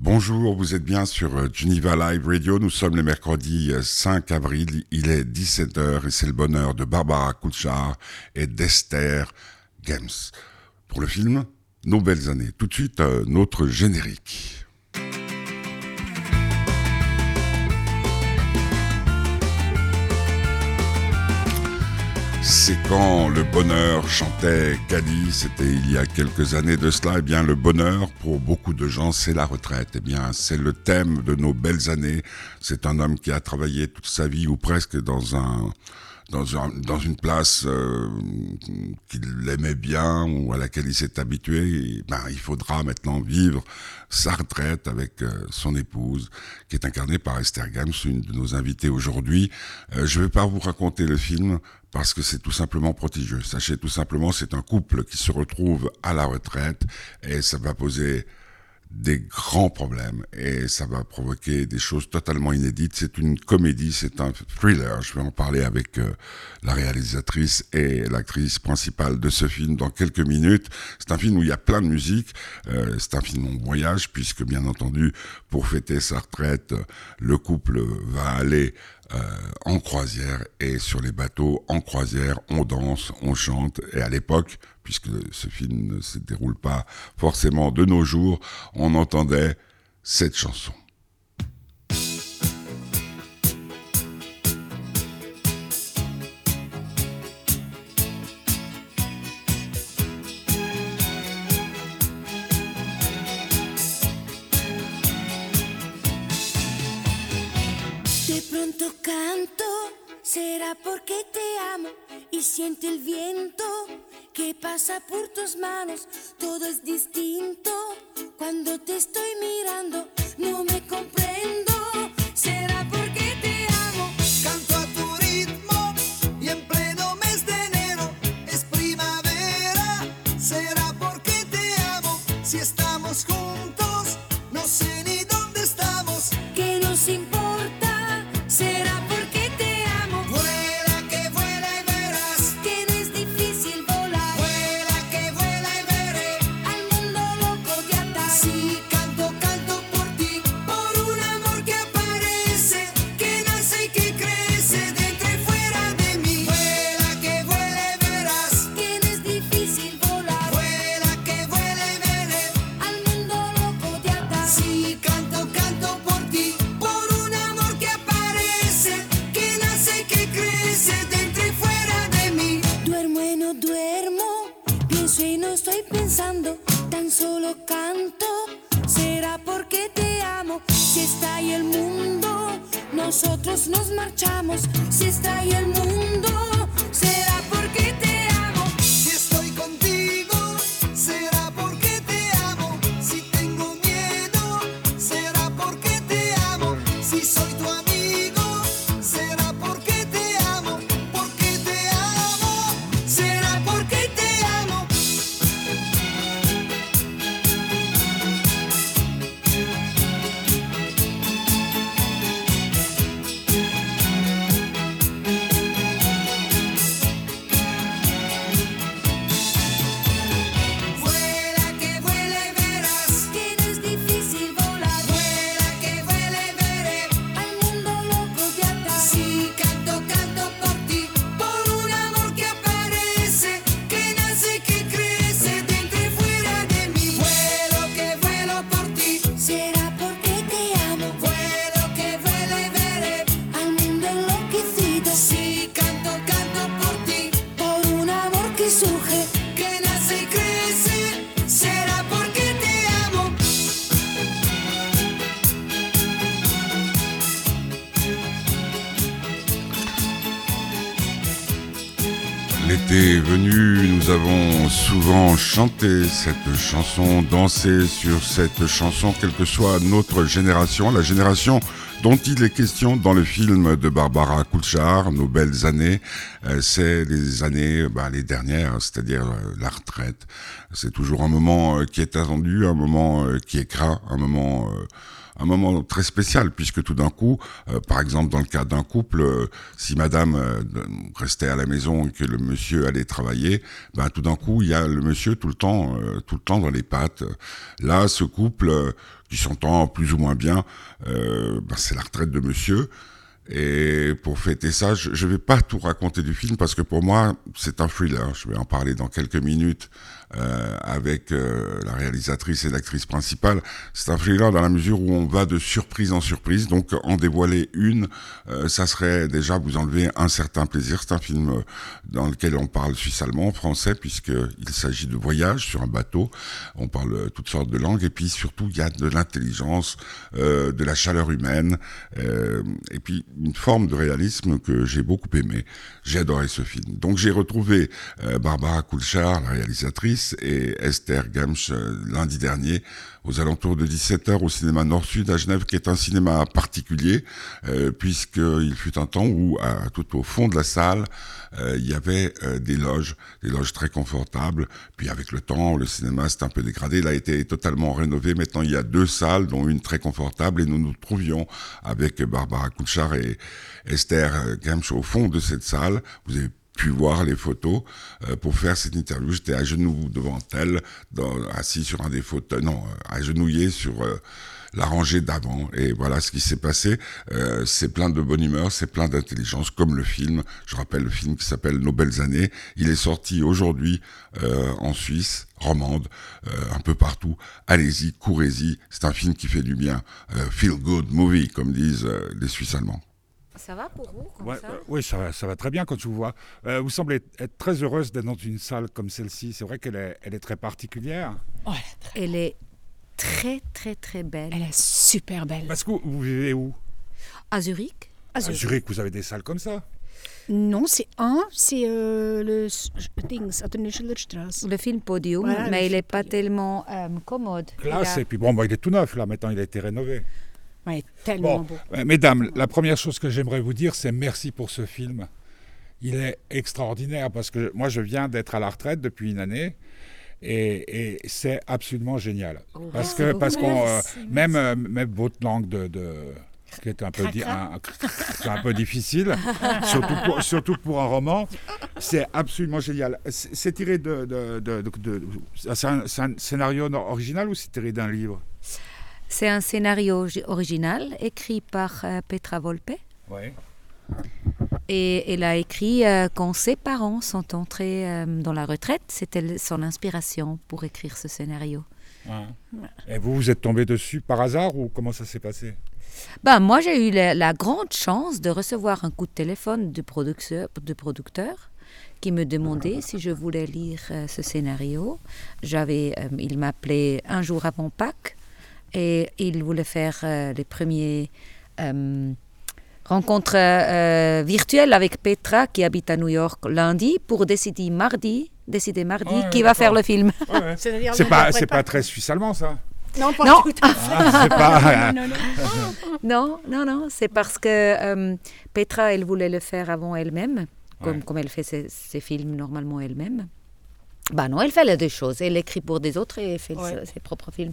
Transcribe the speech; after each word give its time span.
Bonjour, 0.00 0.54
vous 0.54 0.76
êtes 0.76 0.84
bien 0.84 1.04
sur 1.04 1.36
euh, 1.36 1.48
Geneva 1.52 1.96
Live 1.96 2.24
Radio. 2.24 2.60
Nous 2.60 2.70
sommes 2.70 2.94
le 2.94 3.02
mercredi 3.02 3.72
5 3.82 4.30
avril. 4.30 4.84
Il 4.92 5.10
est 5.10 5.24
17h 5.24 6.06
et 6.06 6.10
c'est 6.12 6.28
le 6.28 6.32
bonheur 6.32 6.76
de 6.76 6.84
Barbara 6.84 7.32
Kouchar 7.32 7.96
et 8.36 8.46
d'Esther 8.46 9.32
Games. 9.82 10.08
Pour 10.86 11.00
le 11.00 11.08
film, 11.08 11.42
Nos 11.84 12.00
belles 12.00 12.28
années. 12.30 12.52
Tout 12.56 12.68
de 12.68 12.74
suite, 12.74 13.00
euh, 13.00 13.24
notre 13.26 13.66
générique. 13.66 14.67
C'est 22.50 22.78
quand 22.88 23.28
le 23.28 23.42
bonheur 23.42 24.08
chantait 24.08 24.78
Cali, 24.88 25.30
c'était 25.30 25.70
il 25.70 25.92
y 25.92 25.98
a 25.98 26.06
quelques 26.06 26.54
années 26.54 26.78
de 26.78 26.90
cela. 26.90 27.16
Eh 27.18 27.22
bien, 27.22 27.42
le 27.42 27.54
bonheur, 27.54 28.08
pour 28.22 28.40
beaucoup 28.40 28.72
de 28.72 28.88
gens, 28.88 29.12
c'est 29.12 29.34
la 29.34 29.44
retraite. 29.44 29.90
Eh 29.96 30.00
bien, 30.00 30.32
c'est 30.32 30.56
le 30.56 30.72
thème 30.72 31.22
de 31.24 31.34
nos 31.34 31.52
belles 31.52 31.90
années. 31.90 32.22
C'est 32.58 32.86
un 32.86 33.00
homme 33.00 33.18
qui 33.18 33.32
a 33.32 33.40
travaillé 33.40 33.86
toute 33.86 34.06
sa 34.06 34.28
vie 34.28 34.46
ou 34.46 34.56
presque 34.56 34.96
dans 34.96 35.36
un 35.36 35.70
dans, 36.30 36.44
dans 36.68 36.98
une 36.98 37.16
place 37.16 37.64
euh, 37.66 38.08
qu'il 39.08 39.48
aimait 39.48 39.74
bien 39.74 40.24
ou 40.24 40.52
à 40.52 40.58
laquelle 40.58 40.86
il 40.86 40.94
s'est 40.94 41.18
habitué, 41.18 42.04
ben, 42.06 42.20
il 42.28 42.38
faudra 42.38 42.82
maintenant 42.82 43.20
vivre 43.20 43.64
sa 44.10 44.32
retraite 44.32 44.88
avec 44.88 45.22
euh, 45.22 45.30
son 45.50 45.74
épouse, 45.74 46.30
qui 46.68 46.76
est 46.76 46.84
incarnée 46.84 47.18
par 47.18 47.38
Esther 47.38 47.70
Gams, 47.70 47.92
une 48.04 48.20
de 48.20 48.32
nos 48.32 48.54
invitées 48.54 48.90
aujourd'hui. 48.90 49.50
Euh, 49.96 50.06
je 50.06 50.18
ne 50.18 50.24
vais 50.24 50.30
pas 50.30 50.44
vous 50.44 50.58
raconter 50.58 51.06
le 51.06 51.16
film 51.16 51.60
parce 51.92 52.14
que 52.14 52.22
c'est 52.22 52.38
tout 52.38 52.52
simplement 52.52 52.92
prodigieux. 52.92 53.42
Sachez 53.42 53.76
tout 53.76 53.88
simplement, 53.88 54.32
c'est 54.32 54.54
un 54.54 54.62
couple 54.62 55.04
qui 55.04 55.16
se 55.16 55.32
retrouve 55.32 55.90
à 56.02 56.12
la 56.12 56.26
retraite 56.26 56.82
et 57.22 57.42
ça 57.42 57.58
va 57.58 57.74
poser 57.74 58.26
des 58.90 59.20
grands 59.20 59.70
problèmes 59.70 60.24
et 60.32 60.66
ça 60.66 60.86
va 60.86 61.04
provoquer 61.04 61.66
des 61.66 61.78
choses 61.78 62.08
totalement 62.08 62.52
inédites. 62.52 62.92
C'est 62.94 63.18
une 63.18 63.38
comédie, 63.38 63.92
c'est 63.92 64.20
un 64.20 64.32
thriller. 64.56 65.02
Je 65.02 65.14
vais 65.14 65.20
en 65.20 65.30
parler 65.30 65.62
avec 65.62 65.98
euh, 65.98 66.12
la 66.62 66.72
réalisatrice 66.72 67.64
et 67.72 68.04
l'actrice 68.08 68.58
principale 68.58 69.20
de 69.20 69.28
ce 69.28 69.46
film 69.46 69.76
dans 69.76 69.90
quelques 69.90 70.20
minutes. 70.20 70.68
C'est 70.98 71.12
un 71.12 71.18
film 71.18 71.36
où 71.36 71.42
il 71.42 71.48
y 71.48 71.52
a 71.52 71.58
plein 71.58 71.82
de 71.82 71.86
musique. 71.86 72.34
Euh, 72.68 72.96
c'est 72.98 73.14
un 73.14 73.20
film 73.20 73.46
en 73.46 73.64
voyage 73.64 74.10
puisque 74.10 74.42
bien 74.42 74.64
entendu, 74.64 75.12
pour 75.50 75.68
fêter 75.68 76.00
sa 76.00 76.20
retraite, 76.20 76.74
le 77.18 77.36
couple 77.36 77.82
va 78.06 78.30
aller 78.30 78.74
euh, 79.14 79.20
en 79.64 79.80
croisière 79.80 80.44
et 80.60 80.78
sur 80.78 81.00
les 81.00 81.12
bateaux 81.12 81.64
en 81.68 81.80
croisière, 81.80 82.40
on 82.50 82.64
danse, 82.64 83.12
on 83.22 83.34
chante. 83.34 83.80
Et 83.92 84.02
à 84.02 84.08
l'époque, 84.08 84.58
puisque 84.82 85.08
ce 85.32 85.48
film 85.48 85.96
ne 85.96 86.00
se 86.00 86.18
déroule 86.18 86.56
pas 86.56 86.84
forcément 87.16 87.70
de 87.70 87.84
nos 87.84 88.04
jours, 88.04 88.38
on 88.74 88.94
entendait 88.94 89.56
cette 90.02 90.36
chanson. 90.36 90.72
Pasa 114.88 115.00
por 115.06 115.28
tus 115.28 115.56
manos. 115.56 116.08
Todo 116.38 116.64
es 116.64 116.82
distinto 116.82 117.70
cuando 118.38 118.78
te 118.80 118.96
estoy 118.96 119.30
mirando. 119.40 120.08
No 120.38 120.64
me 120.64 120.86
comprendo. 120.86 121.72
Será 122.34 122.86
porque 122.90 123.36
te 123.42 123.66
amo. 123.88 124.10
Canto 124.42 124.76
a 124.76 124.86
tu 124.86 125.16
ritmo 125.16 125.94
y 126.40 126.48
en 126.48 126.66
pleno 126.66 127.16
mes 127.16 127.44
de 127.44 127.52
enero 127.66 128.10
es 128.46 128.64
primavera. 128.64 130.06
Será 130.38 130.94
porque 130.98 131.44
te 131.50 131.74
amo. 131.96 132.18
Si 132.42 132.58
Se 197.08 197.24
soy 197.24 197.54
tu 197.54 197.66
amigo. 197.66 197.97
Chanter 265.58 266.04
cette 266.04 266.56
chanson, 266.56 267.22
danser 267.22 267.86
sur 267.86 268.22
cette 268.22 268.66
chanson, 268.66 269.14
quelle 269.20 269.32
que 269.32 269.44
soit 269.44 269.80
notre 269.80 270.24
génération, 270.24 270.90
la 270.90 271.02
génération 271.02 271.60
dont 272.02 272.16
il 272.16 272.42
est 272.42 272.50
question 272.50 272.96
dans 272.96 273.12
le 273.12 273.24
film 273.24 273.76
de 273.76 273.88
Barbara 273.88 274.44
Kulchar, 274.44 275.10
Nos 275.10 275.26
belles 275.26 275.66
années, 275.66 276.00
euh, 276.46 276.60
c'est 276.60 277.04
les 277.04 277.42
années, 277.42 277.88
bah, 277.88 278.10
les 278.10 278.22
dernières, 278.22 278.74
c'est-à-dire 278.80 279.26
euh, 279.26 279.54
la 279.58 279.68
retraite. 279.68 280.26
C'est 280.72 280.92
toujours 280.92 281.22
un 281.22 281.28
moment 281.28 281.80
euh, 281.80 281.84
qui 281.84 282.00
est 282.00 282.14
attendu, 282.14 282.66
un 282.66 282.74
moment 282.74 283.26
qui 283.46 283.58
est 283.58 283.66
craint, 283.66 284.00
un 284.10 284.16
moment 284.16 284.70
un 285.38 285.44
moment 285.44 285.82
très 285.82 286.02
spécial 286.02 286.50
puisque 286.50 286.82
tout 286.82 286.94
d'un 286.94 287.10
coup, 287.10 287.38
euh, 287.68 287.80
par 287.80 288.00
exemple 288.00 288.30
dans 288.30 288.38
le 288.38 288.44
cas 288.44 288.64
d'un 288.64 288.82
couple, 288.82 289.20
euh, 289.20 289.46
si 289.76 289.94
Madame 289.96 290.34
euh, 290.34 290.62
restait 291.16 291.48
à 291.48 291.56
la 291.56 291.66
maison 291.66 292.06
et 292.06 292.10
que 292.10 292.24
le 292.24 292.38
monsieur 292.38 292.86
allait 292.86 293.04
travailler, 293.04 293.62
ben 293.94 294.08
tout 294.10 294.22
d'un 294.22 294.36
coup 294.36 294.62
il 294.62 294.68
y 294.68 294.74
a 294.74 294.86
le 294.86 295.00
monsieur 295.00 295.36
tout 295.36 295.48
le 295.48 295.54
temps, 295.54 295.96
tout 296.26 296.36
le 296.36 296.40
temps 296.40 296.58
dans 296.58 296.70
les 296.70 296.82
pattes. 296.82 297.24
Là, 297.80 298.08
ce 298.08 298.24
couple 298.24 298.72
qui 299.28 299.36
s'entend 299.36 299.86
plus 299.86 300.12
ou 300.12 300.18
moins 300.18 300.34
bien, 300.34 300.64
ben, 301.06 301.76
c'est 301.76 301.94
la 301.94 302.02
retraite 302.02 302.30
de 302.30 302.40
monsieur. 302.40 302.88
Et 303.50 304.14
pour 304.22 304.38
fêter 304.38 304.70
ça, 304.72 304.94
je 304.94 305.10
ne 305.10 305.30
vais 305.30 305.38
pas 305.38 305.62
tout 305.62 305.78
raconter 305.78 306.22
du 306.22 306.34
film 306.34 306.56
parce 306.56 306.74
que 306.74 306.82
pour 306.82 307.02
moi, 307.02 307.34
c'est 307.56 307.80
un 307.80 307.88
thriller. 307.88 308.34
Je 308.34 308.48
vais 308.48 308.56
en 308.56 308.66
parler 308.66 308.94
dans 308.94 309.08
quelques 309.08 309.36
minutes 309.36 309.90
euh, 310.36 310.76
avec 310.82 311.32
euh, 311.32 311.80
la 311.86 311.94
réalisatrice 311.94 312.66
et 312.66 312.68
l'actrice 312.68 313.06
principale. 313.06 313.62
C'est 313.94 314.10
un 314.10 314.18
thriller 314.18 314.52
dans 314.52 314.60
la 314.60 314.68
mesure 314.68 315.00
où 315.00 315.14
on 315.14 315.24
va 315.24 315.46
de 315.46 315.58
surprise 315.58 316.12
en 316.12 316.20
surprise. 316.20 316.68
Donc 316.68 316.90
en 317.02 317.16
dévoiler 317.16 317.70
une, 317.72 318.08
euh, 318.50 318.68
ça 318.68 318.86
serait 318.86 319.26
déjà 319.26 319.56
vous 319.56 319.78
enlever 319.78 320.10
un 320.16 320.28
certain 320.28 320.66
plaisir. 320.66 321.00
C'est 321.00 321.14
un 321.14 321.18
film 321.18 321.62
dans 322.04 322.26
lequel 322.26 322.58
on 322.58 322.66
parle 322.66 322.94
suisse-allemand, 322.94 323.52
français, 323.52 323.94
puisqu'il 323.94 324.68
s'agit 324.68 325.06
de 325.06 325.16
voyage 325.16 325.66
sur 325.66 325.80
un 325.80 325.86
bateau. 325.86 326.30
On 326.74 326.88
parle 326.88 327.30
toutes 327.30 327.48
sortes 327.48 327.70
de 327.70 327.78
langues 327.78 328.04
et 328.04 328.10
puis 328.10 328.28
surtout 328.28 328.68
il 328.68 328.76
y 328.76 328.82
a 328.82 328.90
de 328.90 329.06
l'intelligence, 329.06 329.96
de 330.34 330.84
la 330.84 330.94
chaleur 330.94 331.30
humaine 331.30 331.78
et 332.16 333.00
puis 333.00 333.24
une 333.38 333.54
forme 333.54 333.86
de 333.86 333.94
réalisme 333.94 334.58
que 334.58 334.84
j'ai 334.84 335.02
beaucoup 335.02 335.34
aimé. 335.34 335.64
J'ai 336.02 336.18
adoré 336.18 336.48
ce 336.48 336.62
film. 336.62 336.98
Donc 336.98 337.16
j'ai 337.16 337.30
retrouvé 337.30 337.90
Barbara 338.40 338.82
Kulchar, 338.82 339.40
la 339.40 339.50
réalisatrice, 339.50 340.17
et 340.40 340.76
Esther 340.80 341.28
Gamsch 341.30 341.70
euh, 341.70 341.96
lundi 342.06 342.38
dernier 342.38 342.82
aux 343.24 343.40
alentours 343.40 343.76
de 343.76 343.86
17h 343.86 344.42
au 344.42 344.48
cinéma 344.48 344.84
Nord-Sud 344.84 345.28
à 345.30 345.36
Genève, 345.36 345.64
qui 345.66 345.76
est 345.76 345.86
un 345.86 345.96
cinéma 345.96 346.44
particulier, 346.46 347.24
euh, 347.66 347.92
puisqu'il 347.92 348.74
fut 348.74 348.98
un 348.98 349.06
temps 349.06 349.26
où, 349.26 349.58
tout 349.92 350.18
au 350.18 350.22
fond 350.22 350.48
de 350.48 350.56
la 350.56 350.62
salle, 350.62 351.04
euh, 351.58 351.76
il 351.78 351.86
y 351.86 351.94
avait 351.94 352.32
euh, 352.42 352.58
des 352.58 352.76
loges, 352.76 353.16
des 353.42 353.50
loges 353.50 353.72
très 353.72 353.88
confortables. 353.88 354.66
Puis 354.96 355.08
avec 355.08 355.32
le 355.32 355.40
temps, 355.40 355.76
le 355.76 355.86
cinéma 355.86 356.28
s'est 356.28 356.42
un 356.42 356.48
peu 356.48 356.62
dégradé. 356.62 356.98
Il 356.98 357.06
a 357.06 357.14
été 357.14 357.44
totalement 357.44 357.92
rénové. 357.92 358.34
Maintenant, 358.34 358.62
il 358.62 358.70
y 358.70 358.76
a 358.76 358.82
deux 358.82 359.06
salles, 359.06 359.46
dont 359.46 359.68
une 359.68 359.80
très 359.80 359.98
confortable, 359.98 360.62
et 360.62 360.66
nous 360.66 360.78
nous 360.78 360.94
trouvions 360.94 361.46
avec 361.82 362.22
Barbara 362.22 362.70
Kouchard 362.70 363.14
et 363.14 363.38
Esther 363.86 364.56
Gamsch 364.62 364.92
au 364.92 365.02
fond 365.02 365.28
de 365.28 365.40
cette 365.40 365.62
salle. 365.62 366.02
Vous 366.26 366.36
avez 366.36 366.48
pu 366.78 366.90
voir 366.90 367.24
les 367.24 367.34
photos 367.34 367.82
euh, 368.28 368.36
pour 368.36 368.56
faire 368.56 368.76
cette 368.76 368.94
interview. 368.94 369.32
J'étais 369.32 369.54
à 369.54 369.64
genoux 369.64 370.08
devant 370.08 370.38
elle, 370.52 370.80
dans, 371.10 371.34
assis 371.50 371.84
sur 371.84 372.00
un 372.02 372.08
des 372.08 372.22
fauteuils, 372.22 372.62
non, 372.62 372.84
euh, 372.84 373.16
agenouillé 373.16 373.68
sur 373.68 374.00
euh, 374.02 374.16
la 374.74 374.86
rangée 374.86 375.20
d'avant. 375.20 375.68
Et 375.74 375.92
voilà 375.92 376.20
ce 376.20 376.30
qui 376.30 376.40
s'est 376.40 376.56
passé. 376.56 376.98
c'est 377.64 377.88
plein 377.88 378.10
de 378.10 378.20
bonne 378.20 378.44
humeur, 378.44 378.70
c'est 378.70 378.86
plein 378.86 379.08
d'intelligence, 379.08 379.70
comme 379.70 379.96
le 379.96 380.04
film. 380.04 380.42
Je 380.66 380.76
rappelle 380.76 381.02
le 381.02 381.10
film 381.10 381.36
qui 381.36 381.44
s'appelle 381.44 381.78
Nos 381.78 381.90
belles 381.90 382.20
années. 382.20 382.52
Il 382.76 382.88
est 382.90 383.02
sorti 383.08 383.42
aujourd'hui 383.42 384.02
en 384.78 384.92
Suisse 384.92 385.46
romande, 385.56 386.06
un 386.74 386.80
peu 386.80 386.94
partout. 386.94 387.38
Allez-y, 387.66 388.12
courez-y. 388.12 388.78
C'est 388.90 389.06
un 389.06 389.14
film 389.14 389.34
qui 389.34 389.48
fait 389.48 389.62
du 389.62 389.74
bien. 389.74 390.02
feel 390.50 390.72
good 390.74 391.10
movie, 391.10 391.48
comme 391.48 391.72
disent 391.72 392.06
les 392.38 392.48
Suisses 392.48 392.74
allemands. 392.74 393.02
Ça 393.58 393.74
va 393.74 393.88
pour 393.88 394.10
vous 394.12 394.28
comme 394.36 394.56
ça 394.56 394.70
euh, 394.70 394.78
Oui, 394.86 395.02
ça 395.02 395.16
va, 395.16 395.32
ça 395.32 395.46
va 395.46 395.56
très 395.56 395.70
bien 395.70 395.84
quand 395.84 395.98
je 395.98 396.06
vous 396.08 396.14
vois. 396.14 396.34
Euh, 396.66 396.80
vous 396.80 396.90
semblez 396.90 397.20
être 397.38 397.58
très 397.58 397.82
heureuse 397.82 398.12
d'être 398.12 398.24
dans 398.24 398.34
une 398.34 398.58
salle 398.58 398.88
comme 398.90 399.10
celle-ci. 399.10 399.52
C'est 399.52 399.64
vrai 399.64 399.78
qu'elle 399.78 399.96
est, 399.96 400.16
elle 400.22 400.34
est 400.34 400.40
très 400.40 400.56
particulière. 400.56 401.34
Oh, 401.66 401.72
elle 402.14 402.36
est 402.36 402.56
très, 403.16 403.60
très, 403.72 403.96
très 403.96 404.22
belle. 404.22 404.50
Elle 404.52 404.62
est 404.62 404.80
super 404.80 405.44
belle. 405.44 405.66
Parce 405.66 405.82
que 405.82 405.90
vous, 405.90 406.20
vivez 406.20 406.52
où? 406.52 406.72
À 407.50 407.60
Zurich. 407.60 408.12
À 408.32 408.40
Zurich. 408.40 408.84
vous 408.86 409.00
avez 409.00 409.10
des 409.10 409.22
salles 409.22 409.42
comme 409.42 409.58
ça? 409.58 409.82
Non, 410.48 410.84
c'est 410.86 411.06
un, 411.18 411.44
c'est 411.50 411.84
euh, 411.86 412.42
le 412.42 412.68
Dings, 413.28 413.62
Le 414.66 414.76
film 414.76 415.00
Podium, 415.00 415.46
mais 415.70 415.86
il 415.86 415.92
n'est 415.92 416.02
pas 416.02 416.24
tellement 416.24 416.86
commode. 417.24 417.70
Classe, 417.76 418.16
et 418.18 418.24
puis 418.24 418.38
bon, 418.38 418.54
bah, 418.54 418.64
il 418.64 418.72
est 418.72 418.78
tout 418.78 418.90
neuf 418.90 419.14
là, 419.14 419.26
maintenant 419.26 419.50
il 419.50 419.58
a 419.58 419.62
été 419.62 419.78
rénové 419.78 420.22
tellement 421.24 421.60
beau. 421.60 421.76
Euh, 421.94 422.04
mesdames, 422.04 422.50
la 422.54 422.66
première 422.66 422.96
chose 422.96 423.18
que 423.18 423.30
j'aimerais 423.30 423.60
vous 423.60 423.74
dire, 423.74 423.94
c'est 423.94 424.12
merci 424.12 424.50
pour 424.50 424.70
ce 424.70 424.86
film. 424.86 425.26
Il 426.00 426.14
est 426.14 426.38
extraordinaire 426.50 427.30
parce 427.30 427.50
que 427.50 427.70
moi, 427.74 427.88
je 427.88 428.00
viens 428.00 428.28
d'être 428.28 428.54
à 428.54 428.60
la 428.60 428.70
retraite 428.70 429.00
depuis 429.00 429.32
une 429.32 429.40
année. 429.40 429.76
Et, 430.40 431.18
c'est 431.26 431.60
absolument 431.66 432.18
génial. 432.18 432.60
Oh, 432.74 432.90
parce 432.92 433.14
que 433.14 433.32
parce 433.32 433.56
qu'on 433.56 433.86
euh, 433.86 434.00
même 434.30 434.54
euh, 434.54 434.76
même 434.76 435.10
votre 435.10 435.36
langue 435.42 435.68
de, 435.68 435.88
qui 436.80 436.88
est 436.88 437.02
un 437.02 437.10
peu, 437.10 437.24
un, 437.44 437.80
un 438.44 438.62
peu 438.62 438.72
difficile, 438.72 439.34
surtout 439.82 440.14
pour, 440.24 440.42
surtout 440.42 440.76
pour 440.76 441.00
un 441.00 441.06
roman. 441.06 441.48
C'est 441.98 442.26
absolument 442.32 442.78
génial. 442.78 443.18
C'est 443.28 443.72
tiré 443.72 443.98
de. 443.98 444.26
de, 444.26 444.60
de, 444.60 445.22
c'est 445.56 445.86
un, 445.86 446.04
un, 446.18 446.34
scénario 446.36 446.88
original 446.92 447.48
ou 447.48 447.54
c'est 447.54 447.72
tiré 447.72 447.90
d'un 447.90 448.10
livre? 448.10 448.40
C'est 449.28 449.48
un 449.48 449.60
scénario 449.60 450.26
original 450.46 451.16
écrit 451.20 451.60
par 451.60 452.04
euh, 452.04 452.20
Petra 452.26 452.58
Volpe. 452.58 452.92
Oui. 453.30 453.52
Et 454.88 455.32
elle 455.32 455.44
a 455.44 455.56
écrit 455.56 456.06
euh, 456.06 456.28
quand 456.34 456.54
ses 456.54 456.76
parents 456.76 457.20
sont 457.20 457.54
entrés 457.54 458.10
euh, 458.10 458.24
dans 458.26 458.54
la 458.54 458.64
retraite. 458.64 459.02
C'était 459.08 459.58
son 459.58 459.82
inspiration 459.82 460.58
pour 460.66 460.84
écrire 460.84 461.16
ce 461.16 461.28
scénario. 461.28 461.84
Et 463.06 463.18
vous, 463.18 463.34
vous 463.34 463.50
êtes 463.50 463.60
tombé 463.60 463.86
dessus 463.86 464.20
par 464.20 464.40
hasard 464.40 464.76
ou 464.76 464.90
comment 464.92 465.12
ça 465.12 465.24
s'est 465.24 465.38
passé? 465.38 465.74
Ben, 466.42 466.60
Moi, 466.60 466.80
j'ai 466.80 467.08
eu 467.08 467.10
la, 467.10 467.52
grande 467.54 467.92
chance 467.92 468.40
de 468.40 468.50
recevoir 468.50 469.04
un 469.04 469.10
coup 469.10 469.26
de 469.26 469.32
téléphone 469.32 469.92
producteur, 470.04 470.68
de 470.82 470.92
producteur 470.92 471.70
qui 472.20 472.32
me 472.32 472.44
demandait 472.44 473.00
si 473.00 473.18
je 473.18 473.30
voulais 473.30 473.64
lire 473.64 474.00
ce 474.26 474.42
scénario. 474.42 475.18
J'avais, 475.62 476.14
il 476.38 476.58
m'appelait 476.58 477.22
un 477.26 477.40
jour 477.40 477.64
avant 477.64 477.88
Pâques 477.88 478.37
et 478.94 479.28
il 479.38 479.62
voulait 479.62 479.84
faire 479.84 480.18
euh, 480.22 480.52
les 480.52 480.64
premiers 480.64 481.30
euh, 481.80 482.32
rencontres 483.04 483.56
euh, 483.56 484.42
virtuelles 484.46 484.92
avec 484.92 485.22
Petra 485.22 485.66
qui 485.66 485.84
habite 485.84 486.10
à 486.10 486.16
New 486.16 486.28
York 486.28 486.60
lundi 486.66 487.18
pour 487.26 487.46
décider 487.46 487.90
mardi, 487.90 488.50
décider 488.66 489.04
mardi 489.04 489.34
qui 489.50 489.62
va 489.62 489.74
faire 489.74 489.92
le 489.92 490.02
film. 490.02 490.32
C'est 490.76 491.28
pas, 491.28 491.52
c'est 491.52 491.66
pas 491.66 491.82
très 491.82 492.02
suisse-allemand 492.02 492.54
ça. 492.54 492.78
Non, 493.18 493.32
pas 493.32 493.44
non. 493.44 493.62
Ah, 493.82 495.12
non, 496.22 496.60
non, 496.68 496.84
non, 496.84 497.08
c'est 497.10 497.28
parce 497.28 497.58
que 497.58 498.36
Petra, 498.74 499.14
elle 499.14 499.24
voulait 499.24 499.48
le 499.48 499.60
faire 499.60 499.90
avant 499.90 500.14
elle-même, 500.14 500.66
comme, 501.02 501.22
comme 501.22 501.38
elle 501.38 501.48
fait 501.48 501.62
ses, 501.62 501.88
ses 501.88 502.20
films 502.20 502.54
normalement 502.54 503.00
elle-même. 503.00 503.48
Bah 504.32 504.48
non, 504.48 504.60
elle 504.60 504.70
fait 504.70 504.84
les 504.84 504.96
deux 504.96 505.08
choses. 505.08 505.40
Elle 505.40 505.56
écrit 505.56 505.80
pour 505.80 506.00
des 506.00 506.18
autres 506.18 506.38
et 506.38 506.54
elle 506.54 506.58
fait 506.58 506.76
ses 507.04 507.20
propres 507.20 507.50
films. 507.50 507.72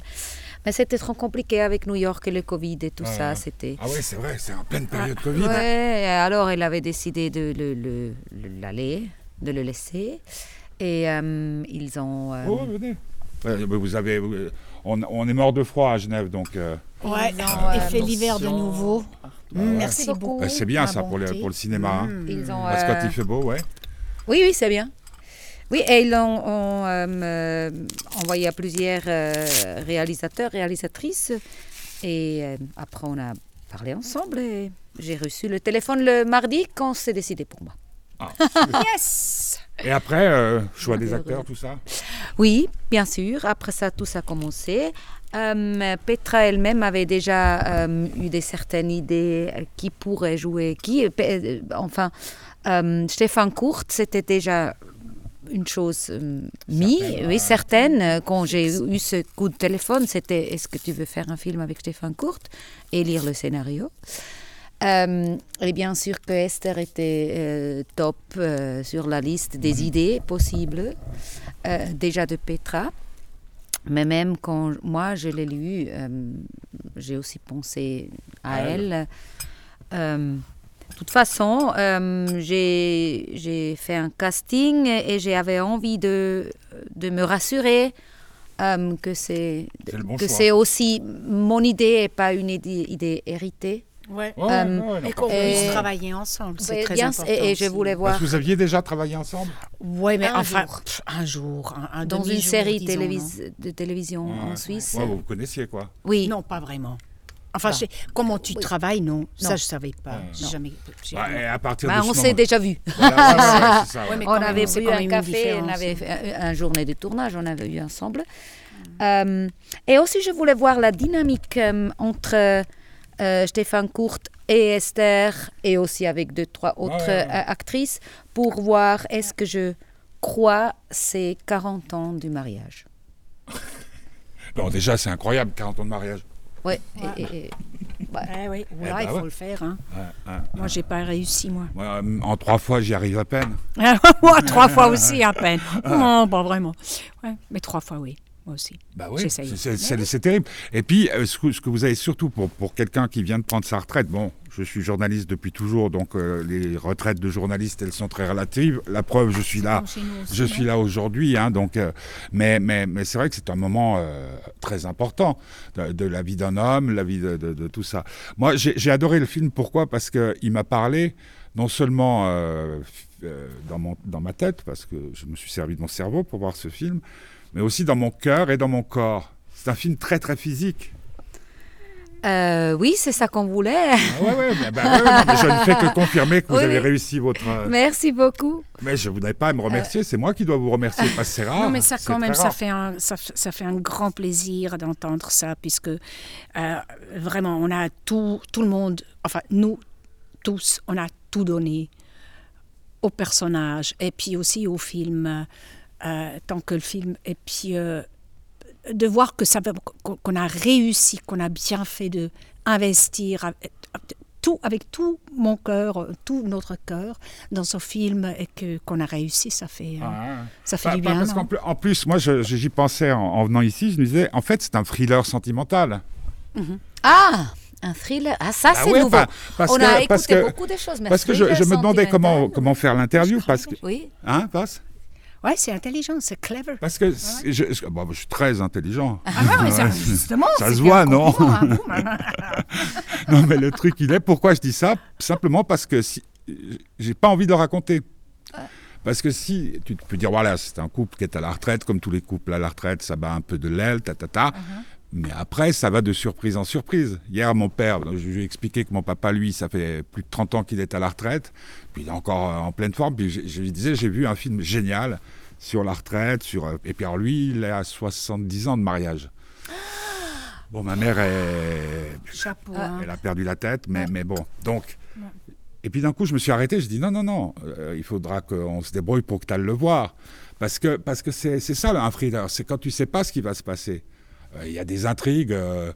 Mais 0.65 0.71
c'était 0.71 0.97
trop 0.97 1.13
compliqué 1.13 1.61
avec 1.61 1.85
New 1.85 1.95
York 1.95 2.27
et 2.27 2.31
le 2.31 2.41
Covid 2.41 2.79
et 2.81 2.91
tout 2.91 3.05
ça. 3.05 3.35
C'était. 3.35 3.77
Ah 3.79 3.85
oui, 3.87 3.99
c'est 4.01 4.15
vrai, 4.15 4.35
c'est 4.39 4.53
en 4.53 4.63
pleine 4.63 4.87
période 4.87 5.19
Covid. 5.19 5.43
Ouais, 5.43 6.05
alors 6.05 6.49
elle 6.49 6.63
avait 6.63 6.81
décidé 6.81 7.29
de 7.29 7.53
le, 7.55 8.13
l'aller, 8.59 9.03
de 9.41 9.51
le 9.51 9.61
laisser. 9.61 10.19
Et 10.79 11.09
euh, 11.09 11.63
ils 11.69 11.99
ont. 11.99 12.33
Euh, 12.33 12.45
oh, 12.49 12.61
venez. 12.65 12.95
Vous 13.43 13.95
avez, 13.95 14.19
on, 14.83 15.01
on, 15.03 15.27
est 15.27 15.33
mort 15.33 15.53
de 15.53 15.63
froid 15.63 15.91
à 15.91 15.97
Genève, 15.97 16.29
donc. 16.29 16.55
Euh... 16.55 16.75
Ouais, 17.03 17.31
il 17.75 17.81
fait 17.81 17.99
l'hiver 17.99 18.39
de 18.39 18.47
nouveau. 18.47 19.03
Merci 19.53 20.11
beaucoup. 20.13 20.39
Ben, 20.39 20.49
c'est 20.49 20.65
bien 20.65 20.87
ça 20.87 21.03
pour 21.03 21.19
le, 21.19 21.27
pour 21.39 21.49
le 21.49 21.53
cinéma. 21.53 22.01
Hein. 22.03 22.25
Ils 22.27 22.51
ont, 22.51 22.63
Parce 22.63 22.83
que 22.83 22.91
quand 22.91 22.99
il 23.03 23.11
fait 23.11 23.23
beau, 23.23 23.43
ouais. 23.43 23.59
Oui, 24.27 24.41
oui, 24.43 24.53
c'est 24.53 24.69
bien. 24.69 24.89
Oui, 25.71 25.81
et 25.87 26.01
ils 26.01 26.11
l'ont 26.11 26.43
euh, 26.45 27.71
envoyé 28.21 28.47
à 28.47 28.51
plusieurs 28.51 29.01
euh, 29.07 29.33
réalisateurs, 29.85 30.51
réalisatrices. 30.51 31.31
Et 32.03 32.41
euh, 32.43 32.57
après, 32.75 33.07
on 33.07 33.17
a 33.17 33.33
parlé 33.71 33.93
ensemble 33.93 34.39
et 34.39 34.71
j'ai 34.99 35.17
reçu 35.17 35.47
le 35.47 35.59
téléphone 35.59 36.03
le 36.03 36.23
mardi 36.23 36.67
quand 36.75 36.93
c'est 36.93 37.13
décidé 37.13 37.45
pour 37.45 37.63
moi. 37.63 37.73
Ah. 38.19 38.31
yes 38.93 39.59
Et 39.83 39.91
après, 39.91 40.61
choix 40.75 40.97
des 40.97 41.13
acteurs, 41.13 41.43
tout 41.43 41.55
ça? 41.55 41.77
Oui, 42.37 42.69
bien 42.91 43.05
sûr. 43.05 43.43
Après 43.45 43.71
ça, 43.71 43.89
tout 43.91 44.05
ça 44.05 44.19
a 44.19 44.21
commencé. 44.21 44.93
Petra 46.05 46.45
elle-même 46.45 46.81
avait 46.83 47.05
déjà 47.05 47.87
eu 48.15 48.29
des 48.29 48.39
certaines 48.39 48.91
idées 48.91 49.51
qui 49.75 49.89
pourraient 49.89 50.37
jouer. 50.37 50.77
Qui, 50.81 51.09
enfin, 51.73 52.11
Stéphane 53.09 53.51
Kurt, 53.51 53.91
c'était 53.91 54.21
déjà 54.21 54.75
une 55.51 55.67
chose 55.67 56.07
euh, 56.09 56.41
mis, 56.67 56.99
oui, 57.25 57.39
certaine. 57.39 58.21
Quand 58.21 58.45
j'ai 58.45 58.67
eu 58.67 58.99
ce 58.99 59.23
coup 59.35 59.49
de 59.49 59.55
téléphone, 59.55 60.07
c'était 60.07 60.53
est-ce 60.53 60.67
que 60.67 60.77
tu 60.77 60.91
veux 60.91 61.05
faire 61.05 61.29
un 61.29 61.37
film 61.37 61.61
avec 61.61 61.79
Stéphane 61.79 62.15
Courte 62.15 62.49
et 62.91 63.03
lire 63.03 63.23
le 63.23 63.33
scénario? 63.33 63.91
Euh, 64.83 65.37
et 65.61 65.73
bien 65.73 65.95
sûr 65.95 66.19
que 66.19 66.33
Esther 66.33 66.77
était 66.77 67.33
euh, 67.37 67.83
top 67.95 68.17
sur 68.83 69.07
la 69.07 69.21
liste 69.21 69.57
des 69.57 69.75
mhm. 69.75 69.83
idées 69.83 70.21
possibles, 70.25 70.95
déjà 71.93 72.25
de 72.25 72.35
Petra. 72.35 72.91
Mais 73.87 74.03
même 74.03 74.35
quand 74.37 74.73
moi 74.83 75.15
je 75.15 75.29
l'ai 75.29 75.45
lu, 75.45 75.87
j'ai 76.95 77.17
aussi 77.17 77.39
pensé 77.39 78.09
à 78.43 78.61
elle. 78.61 79.07
Euh, 79.93 80.35
de 80.95 80.99
toute 80.99 81.11
façon, 81.11 81.73
euh, 81.77 82.25
j'ai 82.39 83.29
j'ai 83.33 83.75
fait 83.75 83.95
un 83.95 84.09
casting 84.09 84.87
et 84.87 85.19
j'avais 85.19 85.59
envie 85.59 85.97
de, 85.97 86.49
de 86.95 87.09
me 87.09 87.21
rassurer 87.23 87.93
euh, 88.61 88.95
que 89.01 89.13
c'est 89.13 89.67
bon 90.05 90.15
aussi 90.57 91.01
mon 91.01 91.59
idée 91.61 92.03
et 92.03 92.07
pas 92.07 92.31
une 92.33 92.49
idée, 92.49 92.85
idée 92.87 93.21
héritée. 93.25 93.83
Ouais. 94.07 94.33
Ouais, 94.37 94.47
Euh, 94.53 94.79
ouais, 95.01 95.09
Et 95.09 95.13
qu'on 95.13 95.27
puisse 95.27 95.71
travailler 95.71 96.13
ensemble, 96.13 96.61
c'est 96.61 96.83
très 96.83 96.93
bien, 96.93 97.09
important. 97.09 97.29
et, 97.29 97.51
et 97.51 97.55
je 97.55 97.65
voulais 97.65 97.91
Parce 97.93 97.99
voir 97.99 98.19
que 98.19 98.23
vous 98.23 98.35
aviez 98.35 98.55
déjà 98.55 98.81
travaillé 98.83 99.15
ensemble 99.17 99.51
Oui, 99.81 100.17
mais 100.19 100.27
Un 100.27 100.39
enfin, 100.41 100.61
jour. 100.67 100.81
pff, 100.85 101.01
un 101.07 101.25
jour, 101.25 101.73
un, 101.75 102.01
un 102.01 102.05
dans 102.05 102.21
une 102.23 102.39
série 102.39 102.77
disons, 102.79 102.93
télévis- 103.01 103.51
de 103.59 103.71
télévision 103.71 104.29
en. 104.29 104.55
Suisse. 104.55 104.95
Vous 104.97 105.17
connaissiez 105.27 105.65
quoi 105.67 105.89
Oui. 106.05 106.27
Non, 106.27 106.41
pas 106.43 106.59
vraiment. 106.61 106.97
Enfin, 107.55 107.71
comment 108.13 108.37
tu 108.37 108.53
Oui. 108.53 108.61
travailles, 108.61 109.01
non? 109.01 109.19
Non. 109.19 109.27
Ça, 109.37 109.55
je 109.55 109.63
savais 109.63 109.91
pas. 110.03 110.11
Ouais. 110.11 110.17
Non. 110.41 110.47
jamais. 110.49 110.73
Bah, 111.13 111.31
et 111.31 111.45
à 111.45 111.57
partir 111.59 111.89
Bah, 111.89 112.01
de 112.01 112.05
on 112.07 112.13
s'est 112.13 112.21
moment- 112.23 112.33
déjà 112.35 112.59
vu. 112.59 112.77
Voilà, 112.97 113.15
ouais, 113.15 113.23
ouais, 113.23 113.83
c'est 113.85 113.91
ça, 113.93 114.03
ouais. 114.03 114.09
Ouais, 114.09 114.17
mais 114.17 114.27
on 114.27 114.31
avait 114.33 114.65
quand 114.65 114.91
un 114.91 114.99
une 114.99 115.09
café, 115.09 115.53
on 115.55 115.67
avait 115.67 115.95
fait 115.95 116.35
un, 116.35 116.41
un 116.47 116.53
journée 116.53 116.85
de 116.85 116.93
tournage, 116.93 117.35
on 117.35 117.45
avait 117.45 117.67
eu 117.67 117.81
ensemble. 117.81 118.23
Euh, 119.01 119.47
et 119.87 119.97
aussi, 119.97 120.21
je 120.21 120.31
voulais 120.31 120.53
voir 120.53 120.79
la 120.79 120.91
dynamique 120.91 121.57
euh, 121.57 121.89
entre 121.97 122.35
euh, 123.21 123.47
Stéphane 123.47 123.89
Courte 123.89 124.27
et 124.47 124.75
Esther, 124.75 125.49
et 125.63 125.77
aussi 125.77 126.05
avec 126.05 126.33
deux, 126.33 126.45
trois 126.45 126.73
autres 126.77 127.07
ouais, 127.07 127.25
ouais. 127.25 127.43
actrices, 127.47 127.99
pour 128.33 128.61
voir 128.61 129.05
est-ce 129.09 129.33
que 129.33 129.45
je 129.45 129.73
crois 130.21 130.73
ces 130.91 131.37
40 131.45 131.93
ans 131.93 132.13
du 132.13 132.29
mariage? 132.29 132.85
Bon, 134.55 134.69
déjà, 134.69 134.95
c'est 134.95 135.09
incroyable, 135.09 135.51
40 135.53 135.81
ans 135.81 135.83
de 135.83 135.89
mariage. 135.89 136.21
Ouais, 136.65 136.81
et- 137.17 137.21
et- 137.21 137.45
et- 137.45 137.49
Ouais, 138.13 138.47
ouais. 138.47 138.65
Voilà, 138.71 138.93
bah 138.95 139.03
il 139.03 139.09
faut 139.09 139.15
ouais. 139.17 139.21
le 139.23 139.29
faire. 139.29 139.63
hein. 139.63 139.77
Ouais, 139.95 140.01
ouais. 140.33 140.39
Moi, 140.55 140.67
j'ai 140.67 140.83
pas 140.83 141.03
réussi, 141.03 141.49
moi. 141.49 141.63
Euh, 141.77 142.19
en 142.21 142.37
trois 142.37 142.57
fois, 142.57 142.79
j'y 142.81 142.93
arrive 142.93 143.17
à 143.19 143.25
peine. 143.25 143.55
moi, 144.21 144.41
trois 144.41 144.67
fois 144.69 144.87
aussi, 144.87 145.21
à 145.23 145.33
peine. 145.33 145.59
Non, 145.85 146.27
pas 146.27 146.43
vraiment. 146.43 146.73
Ouais, 147.23 147.35
mais 147.51 147.59
trois 147.59 147.81
fois, 147.81 147.97
oui. 147.97 148.15
Moi 148.45 148.53
aussi. 148.55 148.77
Bah 148.95 149.07
oui, 149.11 149.21
c'est- 149.29 150.19
terrible. 150.19 150.45
Et 150.71 150.83
puis, 150.83 151.09
euh, 151.09 151.25
ce 151.25 151.39
que, 151.39 151.51
ce 151.51 151.59
que 151.61 151.69
vous 151.71 151.83
avez 151.83 151.95
surtout 151.95 152.29
pour, 152.29 152.49
pour 152.51 152.75
quelqu'un 152.75 153.07
qui 153.07 153.23
vient 153.23 153.39
de 153.39 153.43
prendre 153.43 153.65
sa 153.65 153.79
retraite, 153.79 154.07
bon, 154.07 154.31
je 154.51 154.61
suis 154.61 154.81
journaliste 154.81 155.27
depuis 155.29 155.51
toujours, 155.51 155.89
donc 155.89 156.15
euh, 156.15 156.43
les 156.43 156.77
retraites 156.77 157.19
de 157.19 157.29
journalistes, 157.31 157.81
elles 157.81 157.91
sont 157.91 158.07
très 158.07 158.29
relatives. 158.29 158.81
La 158.87 159.01
preuve, 159.01 159.31
je 159.31 159.41
suis 159.41 159.61
là. 159.61 159.81
Aussi, 159.83 160.01
Je 160.31 160.43
suis 160.43 160.63
là 160.63 160.77
aujourd'hui, 160.77 161.35
hein, 161.37 161.49
donc, 161.49 161.75
euh, 161.75 161.91
mais, 162.31 162.59
mais, 162.59 162.85
mais 162.85 163.03
c'est 163.03 163.17
vrai 163.17 163.29
que 163.29 163.35
c'est 163.35 163.49
un 163.49 163.55
moment 163.55 163.95
euh, 163.97 164.29
très 164.61 164.85
important 164.85 165.39
de, 165.73 165.91
de 165.91 166.05
la 166.05 166.21
vie 166.21 166.35
d'un 166.35 166.55
homme, 166.55 166.91
la 166.93 167.03
vie 167.03 167.17
de, 167.19 167.37
de- 167.37 167.53
de 167.53 167.67
tout 167.67 167.83
ça. 167.83 168.03
Moi, 168.37 168.55
j'ai 168.55 168.91
adoré 168.91 169.19
le 169.19 169.25
film, 169.25 169.49
pourquoi? 169.49 169.87
Parce 169.87 170.11
qu'il 170.11 170.51
m'a 170.51 170.63
parlé, 170.63 171.15
non 171.55 171.67
seulement 171.67 172.29
dans, 173.67 173.79
mon, 173.79 173.97
dans 174.05 174.21
ma 174.21 174.33
tête, 174.33 174.61
parce 174.63 174.85
que 174.85 174.95
je 175.13 175.25
me 175.25 175.35
suis 175.35 175.49
servi 175.49 175.75
de 175.75 175.81
mon 175.81 175.87
cerveau 175.87 176.23
pour 176.23 176.39
voir 176.39 176.55
ce 176.55 176.67
film, 176.67 176.99
mais 177.55 177.61
aussi 177.61 177.83
dans 177.85 177.95
mon 177.95 178.11
cœur 178.11 178.51
et 178.51 178.57
dans 178.57 178.67
mon 178.67 178.83
corps. 178.83 179.31
C'est 179.55 179.69
un 179.71 179.75
film 179.75 179.97
très 179.97 180.19
très 180.19 180.35
physique. 180.35 180.91
Euh, 182.25 182.73
oui, 182.73 182.95
c'est 182.97 183.11
ça 183.11 183.27
qu'on 183.27 183.45
voulait. 183.45 183.91
Ah 183.91 184.23
ouais, 184.23 184.33
ouais, 184.35 184.55
bah, 184.55 184.71
bah, 184.71 184.83
ouais, 184.83 184.97
non, 185.03 185.23
mais 185.27 185.35
je 185.37 185.45
ne 185.45 185.63
fais 185.63 185.75
que 185.75 185.93
confirmer 185.93 186.41
que 186.41 186.47
vous 186.47 186.55
Oui, 186.57 186.63
avez 186.63 186.79
réussi 186.79 187.19
votre. 187.19 187.47
euh, 187.47 187.67
Merci 187.69 188.11
beaucoup. 188.11 188.63
Mais 188.81 188.97
je 188.97 189.11
vous 189.11 189.19
n'avez 189.19 189.35
pas 189.35 189.53
me 189.53 189.61
remercier, 189.61 190.03
c'est 190.03 190.17
moi 190.17 190.33
qui 190.33 190.43
dois 190.43 190.57
vous 190.57 190.71
remercier 190.71 191.07
parce 191.15 191.27
que 191.29 191.33
c'est 191.35 191.43
rare. 191.43 191.61
Non, 191.61 191.69
mais 191.69 191.81
ça, 191.81 191.97
quand 192.03 192.17
même, 192.17 192.33
ça 192.33 192.49
fait, 192.49 192.69
un, 192.69 192.95
ça, 192.97 193.15
ça 193.17 193.51
fait 193.51 193.65
un 193.65 193.75
grand 193.75 194.09
plaisir 194.09 194.79
d'entendre 194.79 195.29
ça, 195.29 195.55
puisque 195.55 195.89
euh, 195.89 196.75
vraiment, 197.15 197.57
on 197.61 197.69
a 197.69 197.89
tout, 198.05 198.41
tout 198.51 198.63
le 198.63 198.69
monde, 198.69 199.03
enfin, 199.23 199.41
nous 199.51 199.79
tous, 200.43 200.81
on 200.87 200.97
a 200.97 201.05
tout 201.29 201.43
donné 201.43 201.91
au 203.03 203.11
personnage 203.11 203.93
et 203.99 204.09
puis 204.09 204.35
aussi 204.35 204.65
au 204.65 204.79
film, 204.79 205.45
euh, 206.05 206.37
tant 206.47 206.59
que 206.59 206.73
le 206.75 206.79
film. 206.79 207.15
Et 207.25 207.35
puis, 207.35 207.75
euh, 207.77 208.01
de 208.93 209.07
voir 209.07 209.35
que 209.35 209.45
ça, 209.45 209.59
va- 209.59 209.71
qu'on 210.03 210.35
a 210.35 210.47
réussi, 210.47 211.17
qu'on 211.25 211.39
a 211.39 211.49
bien 211.49 211.83
fait 211.85 212.09
de 212.09 212.29
investir 212.65 213.45
avec- 213.45 213.71
tout, 214.41 214.59
avec 214.61 214.91
tout 214.91 215.19
mon 215.35 215.57
cœur, 215.57 216.07
tout 216.23 216.43
notre 216.47 216.75
cœur 216.85 217.19
dans 217.51 217.63
ce 217.63 217.79
film 217.79 218.31
et 218.37 218.45
que 218.45 218.77
qu'on 218.85 218.99
a 218.99 219.05
réussi, 219.05 219.49
ça 219.49 219.67
fait, 219.67 219.97
euh, 219.99 220.03
Ah, 220.05 220.35
ça 220.63 220.77
fait 220.77 220.89
Pas- 220.89 220.95
du 220.95 221.01
bien. 221.01 221.15
parce 221.17 221.33
qu'en 221.33 221.45
plus, 221.45 221.57
en 221.63 221.73
plus, 221.73 222.05
moi, 222.05 222.17
j'y 222.19 222.69
pensais 222.69 223.11
en, 223.11 223.21
en 223.23 223.43
venant 223.45 223.61
ici, 223.61 223.91
je 223.91 223.99
me 223.99 224.05
disais, 224.05 224.29
en 224.33 224.41
fait, 224.41 224.61
c'est 224.61 224.75
un 224.75 224.83
thriller 224.83 225.25
sentimental. 225.25 226.01
Ah, 227.03 227.45
un 227.81 227.93
thriller. 227.93 228.35
Ah, 228.39 228.51
ça, 228.51 228.73
Ah 228.75 228.81
c'est 228.83 228.91
ouais, 228.91 228.99
nouveau. 228.99 229.09
pas- 229.11 229.27
parce 229.57 229.71
On 229.71 229.77
que- 229.77 229.81
a 229.81 229.89
écouté 229.93 230.07
parce 230.07 230.27
que- 230.27 230.45
beaucoup 230.45 230.67
de 230.67 230.77
choses. 230.77 231.01
mais 231.01 231.09
Parce 231.09 231.25
que 231.25 231.33
je, 231.33 231.53
je 231.53 231.63
me 231.63 231.75
demandais 231.77 232.07
comment, 232.07 232.47
comment 232.49 232.73
faire 232.75 232.93
l'interview, 232.95 233.39
parce 233.45 233.65
que... 233.65 233.75
Oui. 233.83 234.09
Hein, 234.25 234.47
passe 234.51 234.81
Ouais, 235.45 235.53
c'est 235.55 235.71
intelligent, 235.71 236.13
c'est 236.19 236.39
clever. 236.41 236.73
Parce 236.81 236.97
que 236.97 237.11
c'est- 237.13 237.51
je, 237.51 237.65
je- 237.71 237.85
bon, 237.85 238.07
je 238.11 238.17
suis 238.17 238.27
très 238.27 238.59
intelligent. 238.61 239.21
Ah 239.25 239.29
ouais, 239.43 239.63
mais 239.65 239.71
ça, 239.71 239.89
justement, 240.05 240.47
Ça 240.57 240.73
se 240.73 240.81
voit, 240.81 241.05
non? 241.05 241.33
hein, 241.39 241.77
non, 243.29 243.43
mais 243.47 243.57
le 243.57 243.71
truc, 243.71 243.93
il 243.99 244.11
est, 244.11 244.19
pourquoi 244.19 244.53
je 244.53 244.59
dis 244.59 244.73
ça? 244.73 244.95
Simplement 245.19 245.63
parce 245.63 245.85
que 245.85 246.01
si, 246.01 246.23
j'ai 246.99 247.13
pas 247.13 247.27
envie 247.29 247.45
de 247.45 247.51
le 247.51 247.55
raconter. 247.55 248.01
Parce 249.03 249.21
que 249.21 249.29
si, 249.29 249.79
tu 249.85 249.95
peux 249.95 250.17
dire, 250.17 250.31
voilà, 250.31 250.57
c'est 250.57 250.79
un 250.79 250.89
couple 250.89 251.15
qui 251.17 251.23
est 251.23 251.35
à 251.35 251.41
la 251.41 251.51
retraite, 251.51 251.83
comme 251.83 251.99
tous 251.99 252.09
les 252.09 252.21
couples 252.21 252.51
à 252.53 252.57
la 252.57 252.69
retraite, 252.69 253.03
ça 253.03 253.15
bat 253.15 253.33
un 253.33 253.41
peu 253.41 253.59
de 253.59 253.69
l'aile, 253.69 254.01
ta, 254.01 254.15
ta, 254.15 254.27
ta. 254.27 254.51
Mais 255.13 255.29
après, 255.37 255.71
ça 255.73 255.91
va 255.91 256.01
de 256.01 256.11
surprise 256.11 256.57
en 256.57 256.63
surprise. 256.63 257.19
Hier, 257.31 257.53
mon 257.53 257.69
père, 257.69 257.99
je 258.17 258.27
lui 258.27 258.41
ai 258.41 258.43
expliqué 258.43 258.83
que 258.83 258.91
mon 258.93 259.03
papa, 259.03 259.31
lui, 259.31 259.53
ça 259.53 259.69
fait 259.69 260.01
plus 260.01 260.23
de 260.23 260.27
30 260.29 260.55
ans 260.55 260.63
qu'il 260.63 260.79
est 260.79 260.95
à 260.95 260.99
la 260.99 261.09
retraite, 261.09 261.53
puis 261.95 262.03
il 262.03 262.09
est 262.09 262.11
encore 262.11 262.49
euh, 262.51 262.57
en 262.57 262.71
pleine 262.71 262.93
forme. 262.93 263.15
Puis 263.15 263.29
je, 263.29 263.41
je 263.47 263.61
lui 263.61 263.71
disais, 263.71 263.95
j'ai 263.95 264.09
vu 264.09 264.27
un 264.27 264.35
film 264.35 264.59
génial 264.61 265.19
sur 265.57 265.83
la 265.85 265.93
retraite, 265.93 266.43
sur, 266.43 266.65
euh, 266.65 266.75
et 266.83 266.93
puis 266.93 267.05
alors 267.05 267.17
lui, 267.17 267.49
il 267.51 267.63
est 267.63 267.71
à 267.71 267.83
70 267.83 268.67
ans 268.67 268.77
de 268.77 268.83
mariage. 268.83 269.29
Bon, 270.71 270.83
ma 270.83 270.95
mère 270.95 271.19
est 271.19 272.17
Chapeau. 272.33 272.73
Ah. 272.75 272.87
hein. 272.87 272.99
elle 273.03 273.09
a 273.09 273.17
perdu 273.17 273.43
la 273.43 273.55
tête, 273.55 273.87
mais, 273.87 274.07
mais 274.09 274.23
bon. 274.23 274.45
Donc, 274.63 274.97
et 275.83 275.89
puis 275.89 276.01
d'un 276.01 276.11
coup, 276.11 276.25
je 276.25 276.33
me 276.33 276.39
suis 276.39 276.51
arrêté. 276.51 276.81
Je 276.81 276.87
dis 276.87 276.99
non, 276.99 277.11
non, 277.11 277.23
non. 277.23 277.53
euh, 277.63 277.93
il 277.95 278.03
faudra 278.03 278.41
qu'on 278.41 278.81
se 278.81 278.91
débrouille 278.91 279.21
pour 279.21 279.39
que 279.39 279.45
tu 279.45 279.53
ailles 279.53 279.61
le 279.61 279.71
voir, 279.71 280.15
parce 280.59 280.79
que 280.79 280.97
parce 280.97 281.21
que 281.21 281.29
c'est 281.31 281.59
c'est 281.59 281.75
ça 281.75 281.91
un 281.91 282.11
thriller. 282.11 282.49
C'est 282.49 282.63
quand 282.65 282.79
tu 282.79 282.89
sais 282.91 283.05
pas 283.05 283.23
ce 283.23 283.31
qui 283.31 283.41
va 283.41 283.53
se 283.53 283.61
passer. 283.63 284.03
Euh, 284.57 284.63
Il 284.65 284.73
y 284.73 284.79
a 284.79 284.85
des 284.85 285.05
intrigues. 285.05 285.53
euh, 285.53 285.93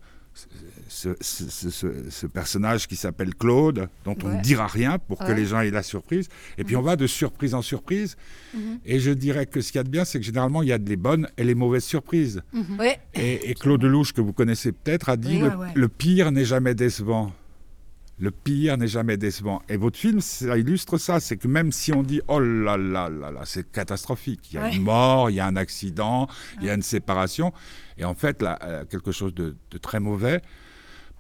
ce, 0.88 1.10
ce- 1.22 1.50
ce- 1.50 1.70
ce- 1.70 2.10
ce 2.10 2.28
personnage 2.28 2.88
qui 2.88 2.96
s'appelle 2.96 3.36
Claude, 3.36 3.90
dont 4.06 4.16
on 4.24 4.30
ne 4.30 4.42
dira 4.42 4.68
rien 4.68 4.98
pour 4.98 5.20
que 5.20 5.32
les 5.32 5.46
gens 5.46 5.60
aient 5.62 5.70
la 5.72 5.84
surprise. 5.84 6.28
Et 6.58 6.64
puis 6.64 6.76
on 6.76 6.82
va 6.82 6.96
de 6.96 7.08
surprise 7.08 7.54
en 7.54 7.62
surprise. 7.62 8.18
Et 8.86 9.00
je 9.00 9.12
dirais 9.12 9.46
que 9.46 9.62
ce 9.62 9.72
qu'il 9.72 9.80
y 9.80 9.82
a 9.82 9.84
de 9.84 9.90
bien, 9.90 10.06
c'est 10.06 10.20
que 10.20 10.26
généralement, 10.26 10.62
il 10.64 10.70
y 10.70 10.74
a 10.74 10.78
des 10.80 10.96
bonnes 10.98 11.28
et 11.38 11.44
les 11.44 11.56
mauvaises 11.56 11.84
surprises. 11.86 12.42
Oui. 12.54 12.90
Et, 13.14 13.52
et 13.52 13.54
Claude 13.54 13.84
Lelouch, 13.84 14.14
que 14.14 14.22
vous 14.22 14.34
connaissez 14.34 14.72
peut-être, 14.72 15.10
a 15.10 15.18
dit 15.18 15.36
Oui, 15.36 15.40
le, 15.42 15.48
ouais, 15.50 15.56
ouais. 15.56 15.68
le 15.76 15.88
pire 15.88 16.32
n'est 16.32 16.46
jamais 16.46 16.74
décevant. 16.76 17.32
Le 18.20 18.32
pire 18.32 18.78
n'est 18.78 18.88
jamais 18.88 19.16
décevant. 19.16 19.62
Et 19.70 19.78
votre 19.78 19.98
film, 19.98 20.20
ça 20.20 20.58
illustre 20.58 20.98
ça. 20.98 21.20
C'est 21.22 21.38
que 21.38 21.48
même 21.48 21.72
si 21.72 21.94
on 21.94 22.04
dit 22.04 22.22
oh 22.28 22.40
là 22.40 22.76
là 22.78 23.08
là 23.10 23.32
là, 23.32 23.42
c'est 23.46 23.72
catastrophique. 23.72 24.52
Il 24.52 24.56
y 24.56 24.58
a 24.58 24.64
Ouais. 24.64 24.76
une 24.76 24.84
mort, 24.84 25.30
il 25.30 25.36
y 25.38 25.40
a 25.40 25.48
un 25.48 25.56
accident, 25.56 26.28
il 26.60 26.68
y 26.68 26.70
a 26.70 26.74
une 26.74 26.82
séparation. 26.82 27.54
Et 27.98 28.04
en 28.04 28.16
fait, 28.16 28.42
là, 28.42 28.60
euh, 28.64 28.84
quelque 28.86 29.12
chose 29.14 29.34
de, 29.34 29.56
de 29.72 29.78
très 29.78 30.00
mauvais 30.02 30.42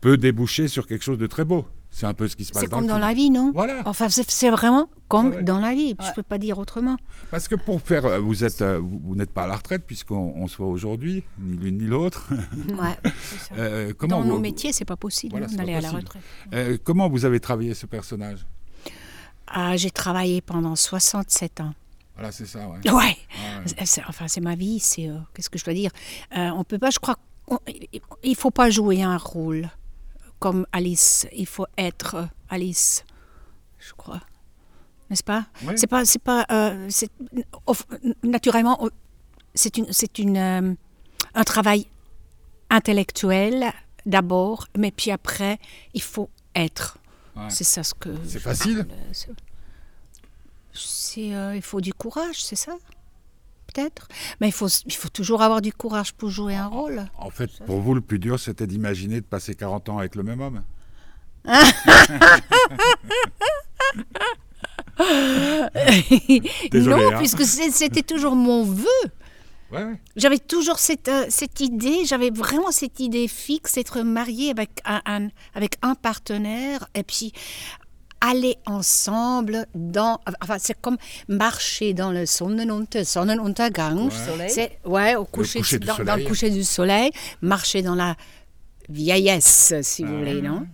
peut 0.02 0.18
déboucher 0.18 0.68
sur 0.68 0.88
quelque 0.88 1.04
chose 1.04 1.18
de 1.18 1.28
très 1.28 1.46
beau. 1.46 1.66
C'est 1.92 2.06
un 2.06 2.14
peu 2.14 2.28
ce 2.28 2.36
qui 2.36 2.46
se 2.46 2.52
passe 2.54 2.62
C'est 2.64 2.70
comme 2.70 2.88
dans 2.88 3.00
la 3.00 3.14
vie, 3.14 3.30
non 3.30 3.52
Voilà. 3.54 3.82
Enfin, 3.86 4.08
c'est 4.10 4.50
vraiment 4.52 4.90
comme 5.08 5.30
ouais. 5.32 5.44
dans 5.44 5.60
la 5.60 5.74
vie. 5.74 5.96
Je 6.00 6.14
peux 6.14 6.24
pas 6.24 6.38
dire 6.38 6.60
autrement. 6.60 6.98
Parce 7.32 7.48
que 7.48 7.56
pour 7.56 7.82
faire, 7.82 8.06
euh, 8.06 8.20
vous 8.20 8.44
êtes, 8.44 8.62
euh, 8.62 8.80
vous, 8.80 9.16
n'êtes 9.16 9.32
pas 9.32 9.44
à 9.44 9.48
la 9.48 9.56
retraite 9.58 9.84
puisqu'on 9.86 10.34
on 10.36 10.48
se 10.48 10.58
voit 10.58 10.68
aujourd'hui, 10.68 11.24
ni 11.40 11.58
l'une 11.58 11.78
ni 11.80 11.86
l'autre. 11.86 12.30
Ouais. 12.70 13.12
Euh, 13.58 13.94
comment 13.98 14.18
Dans 14.18 14.22
vous, 14.22 14.30
nos 14.30 14.40
métiers, 14.40 14.72
c'est 14.72 14.86
pas 14.86 14.96
possible 14.96 15.32
Voilà, 15.32 15.48
hein, 15.52 15.56
d'aller 15.56 15.74
à 15.74 15.82
la 15.82 15.90
retraite. 15.92 16.22
euh, 16.54 16.78
comment 16.84 17.10
vous 17.10 17.26
avez 17.26 17.40
travaillé 17.40 17.74
ce 17.74 17.88
personnage? 17.88 18.46
Ah, 19.48 19.76
j'ai 19.76 19.90
travaillé 19.90 20.42
pendant 20.42 20.76
67 20.76 21.62
ans. 21.62 21.74
Voilà, 22.16 22.32
c'est 22.32 22.46
ça, 22.46 22.68
ouais. 22.68 22.92
Ouais. 22.92 23.18
Ah 23.44 23.84
Enfin, 24.08 24.28
c'est 24.28 24.42
ma 24.42 24.56
vie. 24.56 24.80
C'est 24.80 25.10
euh, 25.10 25.18
qu'est-ce 25.34 25.50
que 25.50 25.58
je 25.58 25.66
dois 25.66 25.74
dire? 25.74 25.90
On 26.36 26.64
peut 26.64 26.78
pas. 26.78 26.92
Je 26.92 27.00
crois. 27.00 27.18
Il 28.24 28.36
faut 28.36 28.52
pas 28.52 28.70
jouer 28.70 29.02
un 29.02 29.18
rôle 29.18 29.70
comme 30.40 30.66
Alice. 30.72 31.28
Il 31.34 31.46
faut 31.48 31.68
être 31.78 32.28
Alice. 32.50 33.04
Je 33.78 33.94
crois. 33.94 34.22
N'est-ce 35.10 35.24
pas? 35.24 35.48
C'est 35.76 35.88
pas. 35.88 36.06
C'est 36.06 36.22
pas. 36.22 36.46
euh, 36.52 36.90
naturellement, 38.24 38.84
euh, 38.86 38.90
c'est 39.54 39.78
une. 39.78 39.92
C'est 39.92 40.20
une. 40.20 40.38
euh, 40.38 40.74
un 41.36 41.44
travail 41.44 41.88
intellectuel 42.70 43.72
d'abord, 44.06 44.68
mais 44.78 44.92
puis 44.92 45.12
après, 45.12 45.60
il 45.94 46.02
faut 46.02 46.30
être. 46.56 46.98
Ouais. 47.36 47.50
C'est 47.50 47.64
ça 47.64 47.84
ce 47.84 47.94
que. 47.94 48.10
C'est 48.28 48.40
facile 48.40 48.88
C'est, 50.74 51.34
euh, 51.36 51.56
il 51.56 51.62
faut 51.62 51.82
du 51.82 51.94
courage, 51.94 52.44
c'est 52.44 52.56
ça? 52.56 52.74
Peut-être. 53.74 54.08
Mais 54.42 54.48
il 54.48 54.52
faut, 54.54 54.68
il 54.68 54.94
faut 54.96 55.10
toujours 55.10 55.42
avoir 55.42 55.62
du 55.62 55.72
courage 55.74 56.14
pour 56.14 56.30
jouer 56.30 56.56
un 56.56 56.68
rôle. 56.68 57.06
En 57.18 57.30
fait, 57.30 57.50
pour 57.66 57.82
vous, 57.82 57.94
le 57.94 58.02
plus 58.02 58.20
dur, 58.20 58.40
c'était 58.40 58.68
d'imaginer 58.68 59.22
de 59.22 59.26
passer 59.26 59.56
40 59.56 59.90
ans 59.90 59.98
avec 60.00 60.16
le 60.16 60.24
même 60.24 60.42
homme. 60.42 60.64
Désolé, 66.72 66.96
non, 66.96 67.14
hein. 67.14 67.18
puisque 67.18 67.44
c'était 67.44 68.02
toujours 68.04 68.36
mon 68.36 68.64
vœu. 68.64 68.86
Ouais, 69.72 69.84
ouais. 69.84 70.00
J'avais 70.16 70.40
toujours 70.40 70.80
cette, 70.80 71.08
euh, 71.10 71.26
cette 71.30 71.60
idée, 71.60 72.04
j'avais 72.04 72.32
vraiment 72.32 72.72
cette 72.72 73.00
idée 73.00 73.28
fixe 73.28 73.76
d'être 73.76 74.02
mariée 74.02 74.50
avec 74.50 74.82
un, 74.84 75.00
un- 75.06 75.30
avec 75.54 75.76
un 75.84 75.94
partenaire 75.94 76.88
et 76.96 77.04
puis 77.04 77.34
aller 78.22 78.58
ensemble 78.66 79.66
dans. 79.76 80.20
Enfin, 80.42 80.58
c'est 80.60 80.80
comme 80.80 80.98
marcher 81.28 81.94
dans 81.94 82.12
le 82.12 82.26
Sonnenunter- 82.26 83.04
Sonnenuntergang. 83.06 84.10
Soleil. 84.12 84.50
C'est, 84.50 84.80
ouais, 84.86 85.16
au 85.16 85.26
coucher, 85.26 85.60
coucher 85.60 85.80
du 85.80 85.88
dans, 85.88 85.94
dans 85.96 86.00
le 86.04 86.06
soleil. 86.10 86.26
coucher 86.28 86.50
du 86.50 86.64
soleil, 86.64 87.12
marcher 87.42 87.82
dans 87.82 87.96
la 87.96 88.16
vieillesse, 88.90 89.74
si 89.82 90.04
vous 90.04 90.18
voulez, 90.18 90.42
non? 90.42 90.66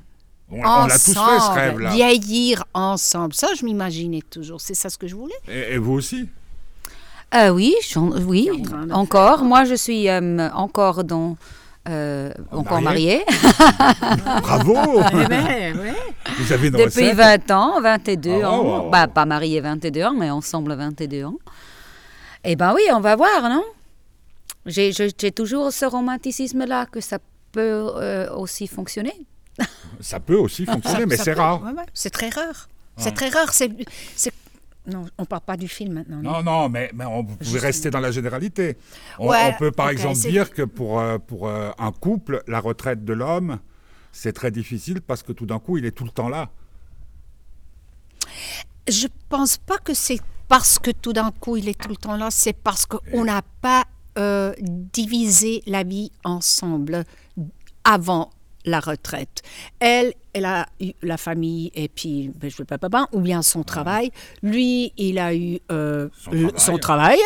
On, 0.51 0.57
on 0.59 0.85
l'a 0.85 0.93
tous 0.99 1.05
fait, 1.05 1.13
ce 1.13 1.19
Ensemble, 1.19 1.59
rêve-là. 1.59 1.89
Vieillir 1.91 2.63
ensemble. 2.73 3.33
Ça, 3.33 3.47
je 3.57 3.65
m'imaginais 3.65 4.21
toujours. 4.29 4.61
C'est 4.61 4.75
ça 4.75 4.89
ce 4.89 4.97
que 4.97 5.07
je 5.07 5.15
voulais. 5.15 5.33
Et, 5.47 5.73
et 5.73 5.77
vous 5.77 5.93
aussi? 5.93 6.29
Euh, 7.33 7.49
oui, 7.49 7.73
j'en- 7.89 8.11
oui, 8.11 8.49
encore. 8.91 9.43
Moi, 9.43 9.65
je 9.65 9.73
suis 9.75 10.07
euh, 10.07 10.49
encore 10.51 11.03
dans. 11.03 11.35
Euh, 11.87 12.31
encore 12.51 12.81
mariée 12.81 13.23
Bravo 14.41 14.75
Eh 15.21 15.27
ben. 15.27 15.95
Vous 16.39 16.51
avez 16.53 16.67
une 16.67 16.73
depuis 16.73 17.11
recette 17.11 17.47
20 17.47 17.51
ans, 17.51 17.81
22 17.81 18.41
Ah, 18.43 18.51
ans. 18.51 18.61
wow, 18.63 18.81
wow, 18.85 18.89
Bah, 18.89 19.07
pas 19.07 19.25
mariée 19.25 19.61
22 19.61 20.03
ans, 20.03 20.13
mais 20.17 20.29
ensemble 20.29 20.73
22 20.75 21.23
ans. 21.25 21.35
Eh 22.43 22.55
ben 22.55 22.73
oui, 22.75 22.81
on 22.93 22.99
va 22.99 23.15
voir, 23.15 23.49
non? 23.49 23.63
J'ai 24.65 24.91
toujours 25.31 25.71
ce 25.71 25.85
romanticisme-là 25.85 26.87
que 26.87 27.01
ça 27.01 27.19
peut 27.51 27.61
euh, 27.95 28.29
aussi 28.35 28.67
fonctionner. 28.67 29.13
Ça 30.01 30.19
peut 30.19 30.35
aussi 30.35 30.65
fonctionner, 30.65 31.05
mais 31.05 31.17
c'est 31.17 31.33
rare. 31.33 31.61
ouais, 31.63 31.71
ouais, 31.71 31.85
C'est 31.93 32.09
très 32.09 32.29
rare. 32.29 32.67
Ouais. 32.97 33.03
C'est 33.03 33.11
très 33.13 33.29
rare. 33.29 33.53
C'est, 33.53 33.71
c'est- 34.15 34.33
Non, 34.87 35.05
on 35.17 35.25
parle 35.25 35.41
pas 35.41 35.57
du 35.57 35.67
film 35.67 35.93
maintenant. 35.93 36.21
non. 36.21 36.31
Non, 36.31 36.43
non, 36.43 36.69
mais, 36.69 36.91
mais 36.93 37.05
on, 37.05 37.23
vous 37.23 37.35
pouvez 37.37 37.59
rester 37.59 37.89
dans 37.89 37.99
la 37.99 38.11
généralité. 38.11 38.77
On, 39.19 39.29
Ouais, 39.29 39.53
on 39.53 39.57
peut 39.57 39.71
par 39.71 39.89
exemple 39.89 40.19
dire 40.19 40.51
que 40.51 40.61
pour, 40.61 40.99
euh, 40.99 41.17
pour 41.17 41.47
euh, 41.47 41.71
un 41.77 41.91
couple, 41.91 42.43
la 42.47 42.59
retraite 42.59 43.03
de 43.03 43.13
l'homme, 43.13 43.59
c'est 44.11 44.33
très 44.33 44.51
difficile 44.51 45.01
parce 45.01 45.23
que 45.23 45.31
tout 45.31 45.45
d'un 45.45 45.59
coup, 45.59 45.77
il 45.77 45.85
est 45.85 45.91
tout 45.91 46.05
le 46.05 46.11
temps 46.11 46.29
là. 46.29 46.49
Je 48.87 49.07
pense 49.29 49.57
pas 49.57 49.77
que 49.77 49.93
c'est 49.93 50.19
parce 50.47 50.77
que 50.77 50.91
tout 50.91 51.13
d'un 51.13 51.31
coup 51.31 51.57
il 51.57 51.67
est 51.67 51.79
tout 51.79 51.89
le 51.89 51.95
temps 51.95 52.15
là. 52.15 52.29
C'est 52.29 52.53
parce 52.53 52.85
qu'on 52.85 53.23
n'a 53.25 53.41
pas 53.61 53.85
euh, 54.17 54.53
divisé 54.59 55.63
la 55.65 55.83
vie 55.83 56.11
ensemble 56.23 57.03
avant 57.83 58.29
la 58.65 58.79
retraite. 58.79 59.41
Elle, 59.79 60.13
elle 60.34 60.45
a 60.45 60.65
eu 60.81 60.91
la 61.01 61.17
famille 61.17 61.72
et 61.75 61.88
puis 61.88 62.31
ben, 62.36 62.50
je 62.50 62.57
veux 62.57 62.65
pas 62.65 62.77
papa, 62.77 63.07
ou 63.13 63.19
bien 63.22 63.41
son 63.41 63.63
travail. 63.63 64.12
Lui, 64.43 64.91
il 64.98 65.17
a 65.19 65.34
eu 65.34 65.60
euh, 65.72 66.10
Son 66.24 66.31
le- 66.31 66.51
travail. 66.51 66.60
son 66.60 66.77
travail 66.77 67.19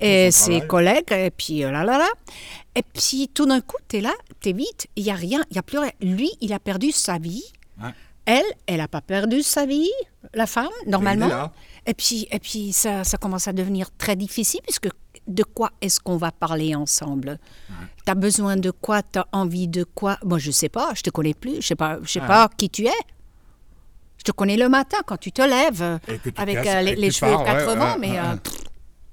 et 0.00 0.30
son 0.30 0.38
ses 0.44 0.50
travail. 0.52 0.66
collègues 0.68 1.12
et 1.12 1.30
puis 1.30 1.64
euh, 1.64 1.70
là 1.70 1.84
là 1.84 1.98
là. 1.98 2.08
Et 2.74 2.82
puis 2.82 3.28
tout 3.32 3.46
d'un 3.46 3.60
coup, 3.60 3.76
tu 3.88 3.96
es 3.98 4.00
là, 4.00 4.12
tu 4.40 4.50
es 4.50 4.52
vite, 4.52 4.86
il 4.96 5.04
y 5.04 5.10
a 5.10 5.14
rien, 5.14 5.42
il 5.50 5.56
y 5.56 5.58
a 5.58 5.62
plus 5.62 5.78
rien. 5.78 5.92
Lui, 6.00 6.30
il 6.40 6.52
a 6.52 6.58
perdu 6.58 6.92
sa 6.92 7.18
vie. 7.18 7.44
Ouais. 7.82 7.90
Elle, 8.26 8.44
elle 8.66 8.78
n'a 8.78 8.88
pas 8.88 9.00
perdu 9.02 9.42
sa 9.42 9.66
vie, 9.66 9.88
la 10.34 10.46
femme, 10.46 10.66
normalement. 10.86 11.52
Et 11.86 11.94
puis, 11.94 12.26
et 12.30 12.38
puis 12.40 12.72
ça, 12.72 13.04
ça 13.04 13.16
commence 13.16 13.46
à 13.48 13.52
devenir 13.52 13.88
très 13.96 14.16
difficile, 14.16 14.60
puisque 14.64 14.88
de 15.28 15.42
quoi 15.44 15.70
est-ce 15.80 16.00
qu'on 16.00 16.16
va 16.16 16.32
parler 16.32 16.74
ensemble? 16.74 17.38
Tu 18.04 18.10
as 18.10 18.14
besoin 18.14 18.56
de 18.56 18.70
quoi? 18.70 19.02
Tu 19.02 19.18
as 19.18 19.26
envie 19.32 19.68
de 19.68 19.84
quoi? 19.84 20.18
Moi, 20.24 20.38
je 20.38 20.50
sais 20.50 20.68
pas, 20.68 20.92
je 20.94 21.02
te 21.02 21.10
connais 21.10 21.34
plus, 21.34 21.56
je 21.62 21.66
sais 21.68 21.74
pas, 21.76 21.98
je 22.02 22.08
sais 22.10 22.20
Ouais. 22.20 22.26
pas 22.26 22.48
qui 22.56 22.68
tu 22.70 22.86
es. 22.86 22.92
Je 24.18 24.24
te 24.24 24.32
connais 24.32 24.56
le 24.56 24.68
matin 24.68 24.98
quand 25.06 25.16
tu 25.16 25.30
te 25.30 25.42
lèves, 25.42 26.00
Et 26.08 26.18
que 26.18 26.30
tu 26.30 26.40
avec 26.40 26.56
casses 26.62 26.74
euh, 26.76 26.80
les, 26.80 26.92
et 26.92 26.94
que 26.96 27.00
les 27.00 27.06
tu 27.08 27.14
cheveux 27.20 27.32
pars, 27.32 27.40
ouais, 27.42 27.46
80, 27.64 27.92
ouais, 27.92 27.98
mais 28.00 28.10
ouais, 28.12 28.18
euh, 28.18 28.32
ouais. 28.32 28.38
pff, 28.40 28.58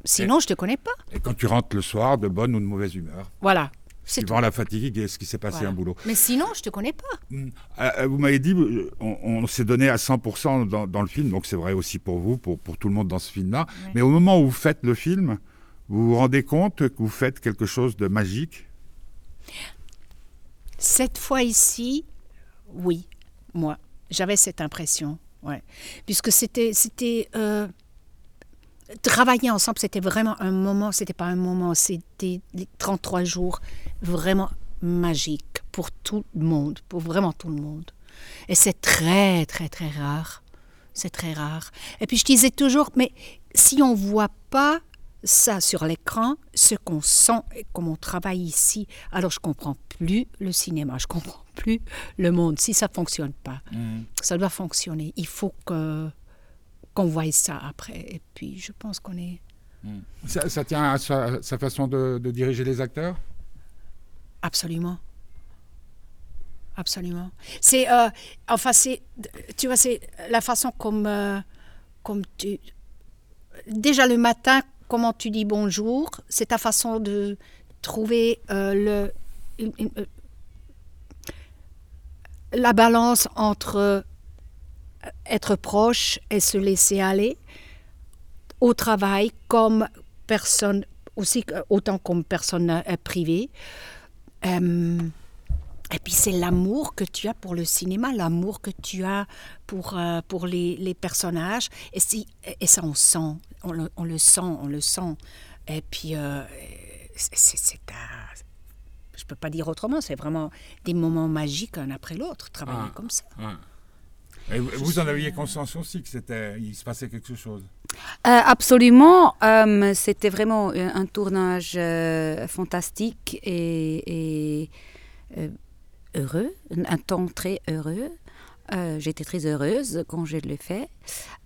sinon, 0.06 0.40
je 0.40 0.48
te 0.48 0.54
connais 0.56 0.78
pas. 0.78 0.92
Et 1.12 1.20
quand 1.20 1.36
tu 1.36 1.46
rentres 1.46 1.76
le 1.76 1.82
soir, 1.84 2.18
de 2.18 2.28
bonne 2.28 2.56
ou 2.56 2.60
de 2.60 2.66
mauvaise 2.66 2.96
humeur, 2.96 3.30
Voilà, 3.42 3.72
c'est 4.06 4.22
tout. 4.22 4.28
suivant 4.28 4.42
la 4.42 4.52
fatigue 4.52 4.98
et 4.98 5.08
ce 5.08 5.18
qui 5.18 5.26
s'est 5.26 5.38
passé 5.38 5.58
Voilà. 5.60 5.70
un 5.70 5.74
boulot. 5.74 5.96
Mais 6.06 6.16
sinon, 6.16 6.46
je 6.56 6.62
te 6.62 6.70
connais 6.70 6.94
pas. 6.94 7.18
Euh, 7.32 7.50
euh, 7.80 8.08
vous 8.08 8.18
m'avez 8.18 8.40
dit, 8.40 8.54
euh, 8.54 8.92
on, 9.00 9.18
on 9.24 9.48
s'est 9.48 9.66
donné 9.66 9.90
à 9.90 9.96
100% 9.98 10.68
dans, 10.68 10.88
dans 10.88 11.02
le 11.02 11.08
film, 11.08 11.30
donc 11.30 11.46
c'est 11.46 11.56
vrai 11.56 11.74
aussi 11.74 12.00
pour 12.00 12.20
vous, 12.20 12.38
pour, 12.38 12.60
pour 12.60 12.78
tout 12.78 12.88
le 12.90 12.94
monde 12.94 13.08
dans 13.08 13.20
ce 13.20 13.32
film-là. 13.32 13.66
Mais 13.96 14.02
au 14.02 14.10
moment 14.10 14.40
où 14.40 14.46
vous 14.46 14.52
faites 14.52 14.80
le 14.84 14.94
film, 14.96 15.38
vous 15.90 16.10
vous 16.10 16.16
rendez 16.16 16.44
compte 16.44 16.78
que 16.90 16.98
vous 16.98 17.08
faites 17.10 17.40
quelque 17.40 17.66
chose 17.66 17.96
de 17.98 18.08
magique? 18.08 18.66
Cette 20.78 21.18
fois 21.18 21.44
ici, 21.44 22.06
oui, 22.74 23.08
moi, 23.54 23.78
j'avais 24.10 24.36
cette 24.36 24.60
impression, 24.62 25.18
ouais. 25.44 25.62
Puisque 26.06 26.32
c'était, 26.32 26.72
c'était 26.74 27.30
euh, 27.36 27.68
travailler 29.02 29.52
ensemble, 29.52 29.80
c'était 29.80 30.00
vraiment 30.00 30.40
un 30.42 30.52
moment, 30.52 30.92
c'était 30.92 31.14
pas 31.14 31.26
un 31.26 31.36
moment, 31.36 31.74
c'était 31.74 32.42
les 32.54 32.68
33 32.78 33.24
jours 33.24 33.60
vraiment 34.02 34.50
magiques 34.82 35.64
pour 35.72 35.92
tout 35.92 36.26
le 36.36 36.46
monde, 36.46 36.80
pour 36.90 37.00
vraiment 37.00 37.34
tout 37.34 37.50
le 37.50 37.62
monde. 37.62 37.90
Et 38.48 38.56
c'est 38.56 38.80
très, 38.80 39.46
très, 39.46 39.70
très 39.70 39.90
rare. 39.90 40.44
C'est 40.94 41.10
très 41.10 41.34
rare. 41.34 41.72
Et 42.02 42.08
puis 42.08 42.18
je 42.18 42.26
disais 42.26 42.52
toujours, 42.52 42.92
mais 42.96 43.12
si 43.56 43.82
on 43.82 43.96
voit 43.96 44.30
pas 44.50 44.80
ça 45.24 45.62
sur 45.62 45.86
l'écran, 45.86 46.36
ce 46.54 46.76
qu'on 46.76 47.02
sent 47.02 47.42
et 47.56 47.66
comme 47.74 47.88
on 47.88 47.96
travaille 47.96 48.42
ici, 48.42 48.88
alors 49.12 49.32
je 49.32 49.40
comprends 49.40 49.78
plus 49.98 50.28
le 50.40 50.52
cinéma, 50.52 50.98
je 51.00 51.08
comprends 51.08 51.44
plus 51.56 51.80
le 52.18 52.32
monde. 52.32 52.60
Si 52.60 52.74
ça 52.74 52.88
fonctionne 52.94 53.34
pas, 53.34 53.62
ça 54.22 54.38
doit 54.38 54.50
fonctionner. 54.50 55.14
Il 55.16 55.28
faut 55.28 55.54
que 55.66 56.10
qu'on 56.94 57.06
voie 57.06 57.32
ça 57.32 57.58
après. 57.58 58.00
Et 58.00 58.22
puis 58.34 58.58
je 58.60 58.72
pense 58.78 59.00
qu'on 59.00 59.18
est 59.18 59.40
ça, 60.28 60.48
ça 60.48 60.64
tient 60.64 60.94
à 60.94 60.98
sa, 60.98 61.42
sa 61.42 61.58
façon 61.58 61.88
de, 61.88 62.18
de 62.18 62.32
diriger 62.32 62.64
les 62.64 62.80
acteurs? 62.80 63.18
Absolument. 64.42 64.98
Absolument. 66.78 67.30
C'est, 67.62 67.90
euh, 67.92 68.10
enfin, 68.48 68.72
c'est, 68.74 69.02
tu 69.58 69.68
vois, 69.68 69.76
c'est 69.76 70.00
la 70.30 70.40
façon 70.42 70.72
comme, 70.72 71.06
euh, 71.06 71.40
comme 72.02 72.24
tu, 72.38 72.60
déjà 73.68 74.08
le 74.08 74.18
matin, 74.18 74.62
comment 74.88 75.12
tu 75.14 75.30
dis 75.30 75.46
bonjour, 75.46 76.10
c'est 76.30 76.48
ta 76.48 76.58
façon 76.58 77.00
de 77.00 77.38
trouver 77.82 78.40
euh, 78.50 78.74
le, 78.74 79.14
une- 79.60 79.74
une- 79.80 80.06
la 82.54 82.74
balance 82.74 83.28
entre 83.36 84.06
être 85.26 85.56
proche 85.56 86.20
et 86.30 86.40
se 86.40 86.58
laisser 86.58 87.02
aller 87.02 87.38
au 88.62 88.74
travail 88.74 89.32
comme 89.48 89.88
personne, 90.28 90.86
aussi 91.16 91.46
autant 91.70 91.98
comme 91.98 92.24
personne 92.24 92.70
euh, 92.70 92.82
privée. 93.04 93.50
Euh, 94.46 95.00
et 95.94 96.00
puis 96.00 96.14
c'est 96.14 96.32
l'amour 96.32 96.96
que 96.96 97.04
tu 97.04 97.28
as 97.28 97.34
pour 97.34 97.54
le 97.56 97.66
cinéma, 97.66 98.14
l'amour 98.14 98.62
que 98.62 98.72
tu 98.72 99.04
as 99.04 99.28
pour, 99.68 99.98
euh, 99.98 100.22
pour 100.28 100.48
les, 100.48 100.76
les 100.78 100.94
personnages. 100.94 101.70
Et, 101.92 102.00
si, 102.00 102.26
et 102.60 102.68
ça, 102.68 102.82
on 102.84 102.94
sent, 102.94 103.38
on 103.64 103.72
le, 103.72 103.92
on 103.98 104.04
le 104.04 104.18
sent, 104.18 104.42
on 104.42 104.68
le 104.68 104.82
sent. 104.82 105.16
Et 105.68 105.82
puis, 105.82 106.16
euh, 106.16 106.42
c'est, 107.16 107.80
je 109.16 109.26
peux 109.26 109.36
pas 109.36 109.50
dire 109.50 109.68
autrement, 109.68 110.02
c'est 110.02 110.16
vraiment 110.16 110.50
des 110.84 110.94
moments 110.94 111.28
magiques 111.28 111.78
un 111.78 111.92
après 111.92 112.16
l'autre, 112.16 112.50
travailler 112.50 112.80
Ah. 112.88 112.92
comme 112.96 113.10
ça. 113.10 113.24
Vous 114.50 115.00
en 115.00 115.08
aviez 115.08 115.32
conscience 115.32 115.76
aussi 115.76 116.02
que 116.04 116.10
c'était, 116.10 116.60
il 116.60 116.76
se 116.76 116.84
passait 116.84 117.08
quelque 117.10 117.34
chose 117.36 117.64
Euh, 118.28 118.40
absolument. 118.46 119.36
euh, 119.44 119.94
C'était 119.96 120.30
vraiment 120.30 120.70
un, 120.72 120.94
un 120.96 121.06
tournage 121.06 121.74
euh, 121.76 122.48
fantastique 122.48 123.40
et, 123.44 124.62
et, 124.64 124.70
euh, 125.38 125.48
heureux, 126.16 126.54
un, 126.88 126.98
temps 126.98 127.26
très 127.28 127.62
heureux. 127.70 128.12
Euh, 128.74 129.00
J'étais 129.00 129.24
très 129.24 129.46
heureuse 129.46 130.04
quand 130.08 130.26
je 130.26 130.38
l'ai 130.38 130.58
fait. 130.58 130.88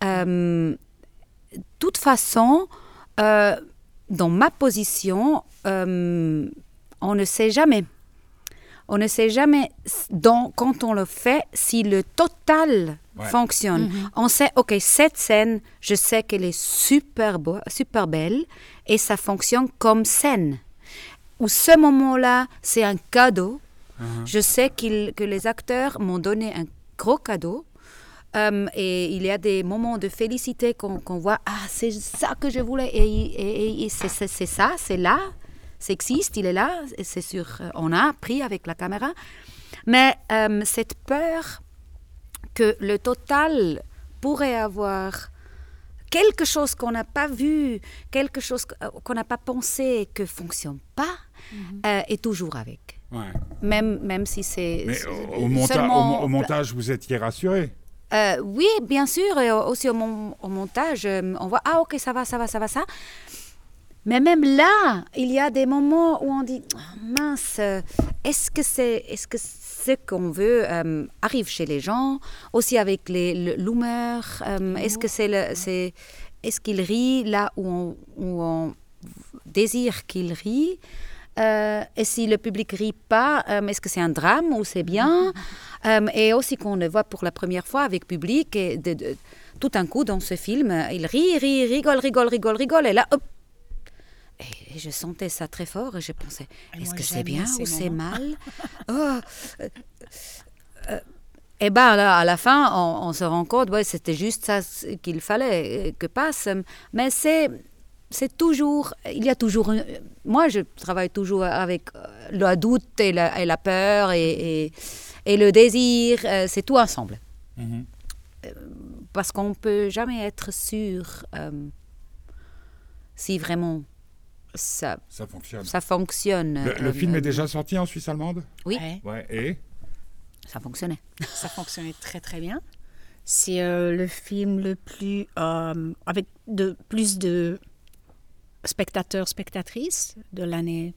Euh, 0.03 0.75
de 1.55 1.63
toute 1.79 1.97
façon, 1.97 2.67
euh, 3.19 3.55
dans 4.09 4.29
ma 4.29 4.49
position, 4.51 5.43
euh, 5.65 6.49
on 7.01 7.15
ne 7.15 7.25
sait 7.25 7.51
jamais. 7.51 7.83
On 8.87 8.97
ne 8.97 9.07
sait 9.07 9.29
jamais 9.29 9.69
dans- 10.09 10.51
quand 10.55 10.83
on 10.83 10.93
le 10.93 11.05
fait 11.05 11.41
si 11.53 11.83
le 11.83 12.03
total 12.03 12.97
Ouais. 13.17 13.25
fonctionne. 13.25 13.91
On 14.15 14.27
sait, 14.27 14.51
ok, 14.55 14.75
cette 14.79 15.17
scène, 15.17 15.59
je 15.81 15.95
sais 15.95 16.21
qu'elle 16.23 16.43
est 16.43 16.57
super, 16.57 17.39
beau, 17.39 17.57
super 17.67 18.05
belle 18.07 18.45
et 18.85 18.97
ça 18.99 19.17
fonctionne 19.17 19.67
comme 19.79 20.05
scène. 20.05 20.59
Ou 21.39 21.47
ce 21.47 21.77
moment-là, 21.77 22.45
c'est 22.61 22.83
un 22.83 22.95
cadeau. 23.11 23.59
Je 24.25 24.39
sais 24.39 24.69
que 24.69 25.23
les 25.23 25.47
acteurs 25.47 25.99
m'ont 25.99 26.19
donné 26.19 26.53
un 26.53 26.65
gros 26.97 27.17
cadeau. 27.17 27.65
Euh, 28.35 28.67
et 28.75 29.05
il 29.15 29.23
y 29.23 29.31
a 29.31 29.37
des 29.39 29.63
moments 29.63 29.97
de 29.97 30.09
félicité 30.09 30.75
qu'on 30.75 31.17
voit, 31.17 31.39
ah, 31.47 31.61
c'est 31.69 31.89
ça 31.91 32.35
que 32.39 32.49
je 32.51 32.59
voulais, 32.59 32.89
et, 32.93 33.01
et- 33.01 33.85
et 33.85 33.89
c'est 33.89 34.09
c'est- 34.09 34.27
c'est 34.27 34.45
ça, 34.45 34.73
c'est 34.77 34.97
là, 34.97 35.17
ça 35.79 35.93
existe, 35.93 36.37
il 36.37 36.45
est 36.45 36.53
là, 36.53 36.81
et 36.97 37.03
c'est 37.03 37.21
sûr, 37.21 37.47
euh, 37.61 37.69
on 37.75 37.91
a 37.93 38.13
pris 38.13 38.41
avec 38.41 38.65
la 38.67 38.75
caméra. 38.75 39.11
Mais 39.85 40.15
euh, 40.31 40.61
cette 40.65 40.95
peur 40.95 41.61
que 42.53 42.75
le 42.79 42.97
total 42.97 43.81
pourrait 44.21 44.55
avoir 44.55 45.29
quelque 46.09 46.45
chose 46.45 46.73
qu'on 46.75 46.91
n'a 46.91 47.03
pas 47.03 47.27
vu, 47.27 47.79
quelque 48.11 48.41
chose 48.41 48.65
euh, 48.81 48.89
qu'on 49.03 49.13
n'a 49.13 49.23
pas 49.23 49.37
pensé, 49.37 50.09
que 50.13 50.25
fonctionne 50.25 50.79
pas, 50.95 51.15
euh, 51.85 52.01
est 52.07 52.21
toujours 52.21 52.55
avec. 52.55 52.99
Ouais. 53.11 53.31
Même, 53.61 53.99
même 53.99 54.25
si 54.25 54.43
c'est 54.43 54.83
Mais 54.87 54.93
c'est 54.95 55.07
au, 55.07 55.43
au 55.43 55.47
monta- 55.47 55.73
seulement- 55.75 56.21
au- 56.21 56.25
au 56.25 56.27
montage, 56.27 56.73
vous 56.73 56.91
étiez 56.91 57.17
rassuré 57.17 57.73
Euh, 58.13 58.37
oui, 58.41 58.67
bien 58.83 59.05
sûr, 59.05 59.37
et 59.39 59.51
aussi 59.51 59.89
au, 59.89 59.93
mon- 59.93 60.33
au 60.41 60.47
montage, 60.47 61.05
on 61.05 61.47
voit, 61.47 61.61
ah 61.65 61.81
ok, 61.81 61.95
ça 61.99 62.13
va, 62.13 62.23
ça 62.25 62.37
va, 62.37 62.47
ça 62.47 62.57
va, 62.59 62.67
ça. 62.69 62.83
Mais 64.07 64.19
même 64.21 64.43
là, 64.43 65.03
il 65.15 65.29
y 65.31 65.39
a 65.39 65.49
des 65.49 65.65
moments 65.65 66.23
où 66.23 66.31
on 66.31 66.41
dit, 66.43 66.63
Ah, 66.75 66.95
mince, 67.03 67.59
est-ce 68.23 68.49
que, 68.49 68.63
c'est, 68.63 69.03
est-ce 69.09 69.27
que 69.27 69.37
ce 69.37 69.95
qu'on 70.07 70.29
veut 70.31 70.63
euh, 70.65 71.05
arrive 71.21 71.47
chez 71.47 71.65
les 71.65 71.79
gens, 71.81 72.19
aussi 72.53 72.77
avec 72.77 73.09
l'humeur 73.09 74.23
euh, 74.47 74.75
Est-ce 74.77 74.97
que 74.97 75.07
c'est, 75.09 75.27
le, 75.27 75.53
c'est 75.55 75.93
est-ce 76.41 76.59
qu'il 76.61 76.79
rit 76.81 77.25
là 77.25 77.51
où 77.57 77.67
on, 77.67 77.97
où 78.17 78.41
on 78.41 78.75
désire 79.45 80.05
qu'il 80.07 80.31
rit 80.33 80.79
Euh, 81.39 81.83
et 81.95 82.03
si 82.03 82.25
le 82.25 82.37
public 82.39 82.71
rit 82.71 82.95
pas, 83.15 83.43
euh, 83.47 83.67
est-ce 83.69 83.79
que 83.79 83.89
c'est 83.93 84.01
un 84.01 84.09
drame 84.09 84.49
ou 84.57 84.63
c'est 84.63 84.83
bien 84.95 85.31
Euh, 85.85 86.07
Et 86.15 86.33
aussi 86.33 86.55
qu'on 86.57 86.75
le 86.75 86.87
voit 86.89 87.03
pour 87.03 87.23
la 87.23 87.31
première 87.31 87.67
fois 87.71 87.83
avec 87.83 88.07
public, 88.07 88.55
et 88.55 88.77
de- 88.77 88.95
de- 88.95 89.15
tout 89.59 89.69
un 89.75 89.85
coup 89.85 90.03
dans 90.03 90.19
ce 90.19 90.35
film, 90.35 90.69
il 90.91 91.05
rit, 91.05 91.37
rit, 91.37 91.65
rigole, 91.67 91.99
rigole, 91.99 92.27
rigole, 92.27 92.55
rigole, 92.57 92.87
et 92.87 92.93
là, 92.93 93.05
hop 93.11 93.21
et, 94.39 94.79
je 94.79 94.89
sentais 94.89 95.29
ça 95.29 95.47
très 95.47 95.65
fort 95.65 95.95
et 95.97 96.01
je 96.01 96.11
pensais, 96.11 96.47
est-ce 96.79 96.93
que 96.93 97.03
c'est 97.03 97.23
bien 97.23 97.45
ou 97.59 97.65
c'est 97.65 97.89
mal? 97.89 98.35
Oh, 98.89 98.93
euh, 98.93 99.69
euh, 100.89 100.99
Et 101.59 101.69
bien 101.71 101.95
là, 101.95 102.17
à 102.17 102.25
la 102.25 102.37
fin, 102.37 102.71
on, 102.73 103.07
on 103.07 103.13
se 103.13 103.23
rend 103.23 103.45
compte, 103.45 103.69
ouais, 103.71 103.83
c'était 103.83 104.13
juste 104.13 104.45
ça 104.45 104.59
qu'il 105.01 105.21
fallait 105.21 105.89
euh, 105.89 105.91
que 105.97 106.05
passe. 106.07 106.47
Mais 106.93 107.09
c'est, 107.09 107.49
c'est 108.11 108.37
toujours, 108.37 108.93
il 109.11 109.23
y 109.25 109.29
a 109.29 109.35
toujours, 109.35 109.73
moi 110.23 110.47
je 110.49 110.59
travaille 110.75 111.09
toujours 111.09 111.43
avec 111.43 111.89
euh, 111.95 112.05
le 112.31 112.55
doute 112.55 112.99
et 112.99 113.11
la, 113.11 113.41
et 113.41 113.45
la 113.45 113.57
peur 113.57 114.11
et, 114.11 114.65
et, 114.65 114.71
et 115.25 115.37
le 115.37 115.51
désir, 115.51 116.19
euh, 116.25 116.45
c'est 116.47 116.61
tout 116.61 116.77
ensemble. 116.77 117.19
Mhm. 117.57 117.85
Euh, 118.45 118.51
Parce 119.13 119.31
qu'on 119.31 119.49
ne 119.49 119.55
peut 119.55 119.89
jamais 119.89 120.23
être 120.23 120.53
sûr 120.53 121.25
euh, 121.35 121.69
si 123.15 123.39
vraiment 123.39 123.81
ça, 124.55 124.99
Ça 125.09 125.27
fonctionne. 125.27 125.65
ça 125.65 125.81
fonctionne. 125.81 126.63
Le, 126.65 126.73
le 126.73 126.89
Euh, 126.89 126.93
film 126.93 127.13
euh, 127.13 127.17
est 127.17 127.21
déjà 127.21 127.47
sorti 127.47 127.77
en 127.77 127.85
Suisse 127.85 128.07
allemande? 128.09 128.43
Oui, 128.65 128.77
Ouais, 128.81 129.01
Ouais, 129.03 129.27
et? 129.29 129.57
Ça 130.47 130.59
fonctionnait. 130.59 130.99
ça 131.33 131.49
fonctionnait 131.49 131.93
très 131.99 132.19
très 132.19 132.39
bien. 132.39 132.61
C'est 133.25 133.61
euh, 133.61 133.93
le 133.95 134.07
film 134.07 134.59
le 134.59 134.75
plus 134.75 135.27
euh, 135.37 135.93
avec 136.05 136.25
de 136.47 136.77
plus 136.87 137.17
de 137.17 137.59
spectateurs 138.63 139.27
spectatrices 139.27 140.15
de 140.33 140.43
l'année 140.43 140.93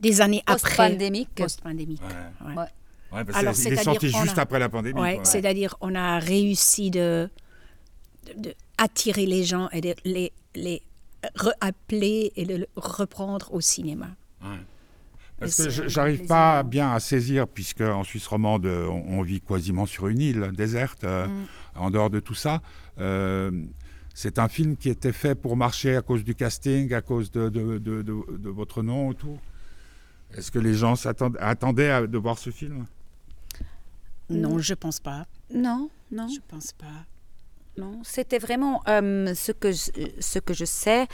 des 0.00 0.20
années 0.20 0.42
après 0.46 0.68
Post-pandémique. 0.76 1.28
post-pandémique. 1.34 2.00
Ouais. 2.02 2.46
ouais. 2.48 2.54
Ouais. 2.56 2.64
Ouais, 3.12 3.24
parce 3.24 3.38
Alors, 3.38 3.54
qu'il 3.54 3.62
est 3.62 3.70
c'est-à-dire, 3.76 3.84
sorti 3.84 4.08
juste 4.08 4.38
a- 4.38 4.42
après 4.42 4.58
la 4.60 4.68
pandémie. 4.68 5.00
C'est-à-dire 5.24 5.76
on 5.80 5.94
a 5.96 6.20
réussi 6.20 6.90
de, 6.92 7.28
de- 8.26 8.40
de 8.50 8.54
attirer 8.78 9.26
les 9.26 9.42
gens 9.42 9.68
et 9.70 9.80
de 9.80 9.94
les, 10.04 10.32
les 10.54 10.80
rappeler 11.34 12.32
et 12.36 12.44
le 12.44 12.66
reprendre 12.76 13.52
au 13.52 13.60
cinéma. 13.60 14.08
Ouais. 14.42 14.48
Parce 15.38 15.56
que 15.56 15.88
j'arrive 15.88 16.26
pas 16.26 16.62
bien 16.62 16.92
à 16.92 17.00
saisir, 17.00 17.48
puisque 17.48 17.80
en 17.80 18.04
Suisse 18.04 18.26
romande, 18.26 18.66
euh, 18.66 18.86
on, 18.88 19.20
on 19.20 19.22
vit 19.22 19.40
quasiment 19.40 19.86
sur 19.86 20.08
une 20.08 20.20
île 20.20 20.50
déserte, 20.54 21.04
euh, 21.04 21.26
Mm. 21.26 21.46
en 21.76 21.90
dehors 21.90 22.10
de 22.10 22.20
tout 22.20 22.34
ça. 22.34 22.60
Euh, 22.98 23.50
c'est 24.12 24.38
un 24.38 24.48
film 24.48 24.76
qui 24.76 24.90
était 24.90 25.12
fait 25.12 25.34
pour 25.34 25.56
marcher 25.56 25.96
à 25.96 26.02
cause 26.02 26.24
du 26.24 26.34
casting, 26.34 26.92
à 26.92 27.00
cause 27.00 27.30
de, 27.30 27.48
de- 27.48 27.78
de- 27.78 28.02
de- 28.02 28.36
de 28.36 28.50
votre 28.50 28.82
nom 28.82 29.12
et 29.12 29.14
tout. 29.14 29.38
Est-ce 30.34 30.50
que 30.50 30.58
les 30.58 30.74
gens 30.74 30.94
attendaient 31.38 31.90
à, 31.90 32.06
de 32.06 32.18
voir 32.18 32.36
ce 32.38 32.50
film? 32.50 32.84
Non, 34.28 34.58
je 34.58 34.74
pense 34.74 35.00
pas. 35.00 35.26
Non, 35.52 35.90
non, 36.12 36.28
Je 36.28 36.38
pense 36.48 36.72
pas. 36.72 36.86
Non. 37.76 38.00
C'était 38.02 38.38
vraiment 38.38 38.82
euh, 38.88 39.34
ce, 39.34 39.52
que 39.52 39.72
je, 39.72 39.90
ce 40.20 40.38
que 40.38 40.52
je 40.54 40.64
sais. 40.64 41.06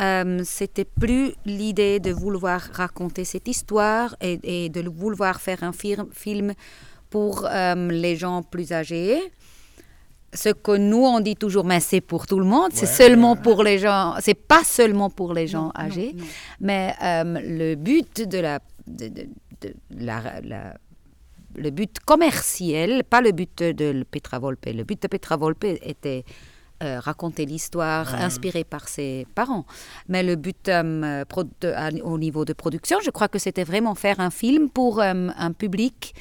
euh, 0.00 0.40
c'était 0.44 0.84
plus 0.84 1.32
l'idée 1.44 2.00
de 2.00 2.12
vouloir 2.12 2.60
raconter 2.72 3.24
cette 3.24 3.46
histoire 3.48 4.16
et, 4.20 4.38
et 4.42 4.68
de 4.68 4.88
vouloir 4.88 5.40
faire 5.40 5.62
un 5.62 5.72
fir- 5.72 6.06
film 6.12 6.54
pour 7.10 7.46
euh, 7.50 7.88
les 7.90 8.16
gens 8.16 8.42
plus 8.42 8.72
âgés. 8.72 9.20
Ce 10.34 10.48
que 10.48 10.76
nous 10.78 11.04
on 11.04 11.20
dit 11.20 11.36
toujours, 11.36 11.64
mais 11.64 11.80
c'est 11.80 12.00
pour 12.00 12.26
tout 12.26 12.38
le 12.38 12.46
monde, 12.46 12.70
c'est 12.72 12.86
seulement 12.86 13.34
ouais, 13.34 13.42
pour 13.42 13.62
les 13.62 13.78
gens, 13.78 14.14
c'est 14.20 14.32
pas 14.34 14.64
seulement 14.64 15.10
pour 15.10 15.34
les 15.34 15.46
gens 15.46 15.66
Non, 15.66 15.72
âgés. 15.84 16.14
non. 16.16 16.24
Mais 16.60 16.94
le 17.58 17.74
but 17.74 18.26
de 18.26 18.38
la, 18.38 18.58
de, 18.86 19.08
de- 19.08 19.28
de 19.60 19.74
la, 19.90 20.40
la- 20.42 20.74
le 21.56 21.70
but 21.70 21.98
commercial, 22.04 23.04
pas 23.04 23.20
le 23.20 23.32
but 23.32 23.58
de 23.62 24.04
Petra 24.10 24.38
Volpe. 24.38 24.66
Le 24.66 24.84
but 24.84 25.00
de 25.02 25.08
Petra 25.08 25.36
Volpe 25.36 25.64
était 25.64 26.24
euh, 26.82 26.98
raconter 27.00 27.46
l'histoire 27.46 28.12
inspirée 28.14 28.64
par 28.64 28.88
ses 28.88 29.26
parents. 29.34 29.64
Mais 30.08 30.22
le 30.22 30.34
but 30.36 30.68
euh, 30.68 31.24
pro- 31.26 31.44
de- 31.60 31.68
à- 31.74 31.90
au 32.04 32.18
niveau 32.18 32.44
de 32.44 32.52
production, 32.54 32.98
je 33.04 33.10
crois 33.10 33.28
que 33.28 33.38
c'était 33.38 33.64
vraiment 33.64 33.94
faire 33.94 34.18
un 34.20 34.30
film 34.30 34.68
pour 34.68 35.00
euh, 35.00 35.28
un 35.36 35.52
public. 35.52 36.14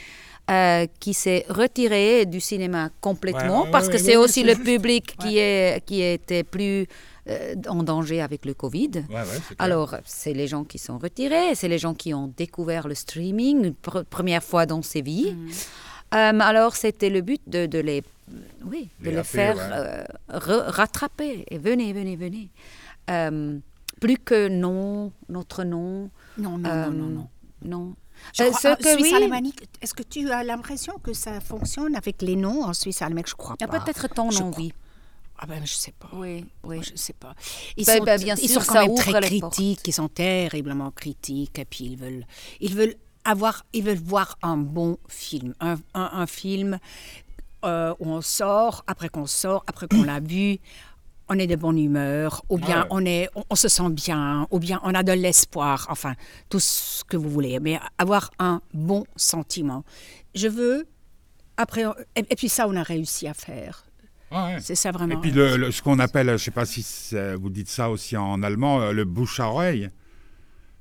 euh, 0.50 0.86
qui 1.00 1.14
s'est 1.14 1.46
retiré 1.50 2.26
du 2.26 2.40
cinéma 2.42 2.90
complètement 3.00 3.60
Ouais, 3.62 3.66
ouais, 3.66 3.72
parce 3.72 3.86
ouais, 3.88 3.94
que 3.94 3.98
ouais, 3.98 4.04
c'est 4.04 4.18
ouais, 4.18 4.24
aussi 4.26 4.44
le 4.44 4.56
public 4.56 5.16
qui, 5.22 5.38
est, 5.38 5.82
qui 5.86 6.02
était 6.02 6.44
plus 6.44 6.88
euh, 7.30 7.56
en 7.68 7.84
danger 7.84 8.22
avec 8.22 8.46
le 8.46 8.54
Covid. 8.54 8.92
Ouais, 9.10 9.16
ouais. 9.16 9.26
Alors, 9.60 9.96
c'est 10.06 10.34
les 10.34 10.48
gens 10.48 10.64
qui 10.64 10.78
sont 10.80 10.98
retirés, 10.98 11.56
c'est 11.56 11.68
les 11.68 11.78
gens 11.78 11.94
qui 11.94 12.14
ont 12.14 12.34
découvert 12.36 12.88
le 12.88 12.96
streaming 12.96 13.66
une 13.66 13.74
pr- 13.74 14.04
première 14.06 14.44
fois 14.44 14.66
dans 14.66 14.82
ses 14.82 15.02
vies. 15.02 15.36
Euh, 16.14 16.40
alors, 16.40 16.76
c'était 16.76 17.10
le 17.10 17.22
but 17.22 17.42
de, 17.48 17.68
de 17.68 17.80
les, 17.80 18.04
oui, 18.66 18.90
de 19.00 19.12
Les 19.12 19.24
faire 19.24 19.56
ouais. 19.56 19.62
euh, 19.72 20.04
re- 20.30 20.70
rattraper. 20.70 21.46
Et 21.50 21.58
venez, 21.58 21.94
venez, 21.94 22.16
venez. 22.16 22.50
Euh, 23.10 23.58
plus 24.00 24.18
que 24.18 24.48
non, 24.50 25.12
notre 25.30 25.64
nom. 25.64 26.10
Non, 26.38 26.58
non, 26.58 26.70
euh, 26.70 26.86
non, 26.88 26.92
non, 26.92 27.08
non. 27.10 27.28
non. 27.64 27.96
Je 28.38 28.44
crois- 28.44 28.60
ce 28.60 28.76
que 28.82 28.90
Suisse 28.94 29.08
oui- 29.12 29.16
alémanique, 29.16 29.68
est-ce 29.82 29.94
que 29.94 30.04
tu 30.04 30.30
as 30.32 30.44
l'impression 30.44 30.94
que 31.02 31.14
ça 31.14 31.40
fonctionne 31.40 31.96
avec 31.96 32.22
les 32.22 32.36
noms 32.36 32.64
en 32.64 32.74
Suisse 32.74 33.02
alémanique? 33.02 33.30
Je 33.30 33.36
crois 33.36 33.56
pas. 33.58 33.68
Peut-être 33.68 34.08
ton 34.14 34.30
nom, 34.32 34.52
oui. 34.58 34.74
Ah 35.44 35.48
ben, 35.48 35.66
je 35.66 35.74
sais 35.74 35.92
pas. 35.98 36.08
Oui, 36.14 36.46
oui. 36.64 36.82
Je 36.84 36.96
sais 36.96 37.14
pas. 37.14 37.34
Ils 37.76 37.84
Ben, 37.86 37.98
sont, 37.98 38.04
ben, 38.04 38.22
bien 38.22 38.36
ils 38.36 38.48
sûr, 38.48 38.62
sont 38.62 38.68
quand 38.68 38.74
ça 38.76 38.82
même 38.82 38.92
ouvre 38.92 39.02
très 39.04 39.22
critiques, 39.22 39.82
ils 39.88 39.92
sont 39.94 40.08
terriblement 40.08 40.92
critiques, 40.92 41.58
et 41.58 41.66
puis 41.66 41.86
ils 41.86 41.98
veulent, 41.98 42.26
ils 42.60 42.76
veulent 42.76 42.96
avoir, 43.26 43.66
ils 43.74 43.84
veulent 43.84 43.98
voir 43.98 44.38
un 44.44 44.58
bon 44.58 44.98
film, 45.10 45.56
un, 45.60 45.78
un- 45.96 46.10
un 46.14 46.28
film 46.28 46.78
euh, 47.66 47.94
où 48.00 48.08
on 48.10 48.22
sort, 48.22 48.84
après 48.88 49.10
qu'on 49.10 49.26
sort, 49.26 49.64
après 49.68 49.88
qu'on 49.88 50.04
l'a 50.04 50.20
vu, 50.20 50.60
on 51.28 51.40
est 51.40 51.48
de 51.48 51.56
bonne 51.56 51.80
humeur, 51.80 52.44
ou 52.50 52.58
bien 52.60 52.82
Ouais. 52.82 52.88
on, 52.92 53.06
est, 53.06 53.30
on, 53.36 53.44
on 53.50 53.56
se 53.56 53.68
sent 53.68 53.90
bien, 53.90 54.48
ou 54.52 54.60
bien 54.60 54.80
on 54.84 54.94
a 54.94 55.02
de 55.02 55.12
l'espoir, 55.14 55.88
enfin, 55.90 56.14
tout 56.50 56.60
ce 56.60 57.04
que 57.04 57.18
vous 57.18 57.30
voulez, 57.30 57.60
mais 57.60 57.80
avoir 57.98 58.30
un 58.38 58.62
bon 58.74 59.06
sentiment. 59.16 59.84
Je 60.36 60.48
veux, 60.50 60.86
après, 61.58 61.84
et, 62.16 62.20
et 62.30 62.36
puis 62.36 62.50
ça, 62.50 62.68
on 62.68 62.76
a 62.76 62.84
réussi 62.84 63.28
à 63.28 63.34
faire. 63.34 63.86
Ouais, 64.32 64.38
ouais. 64.38 64.58
C'est 64.62 64.76
ça 64.76 64.92
vraiment. 64.92 65.16
Et 65.16 65.18
puis 65.22 65.32
le, 65.32 65.58
le- 65.58 65.72
ce 65.72 65.82
qu'on 65.82 66.00
appelle, 66.00 66.28
je 66.28 66.32
ne 66.34 66.38
sais 66.38 66.52
pas 66.52 66.66
si 66.66 66.86
vous 67.40 67.50
dites 67.50 67.70
ça 67.70 67.90
aussi 67.90 68.16
en 68.18 68.42
allemand, 68.44 68.82
euh, 68.82 68.92
le 68.92 69.04
bouche 69.06 69.40
à 69.40 69.48
oreille. 69.50 69.90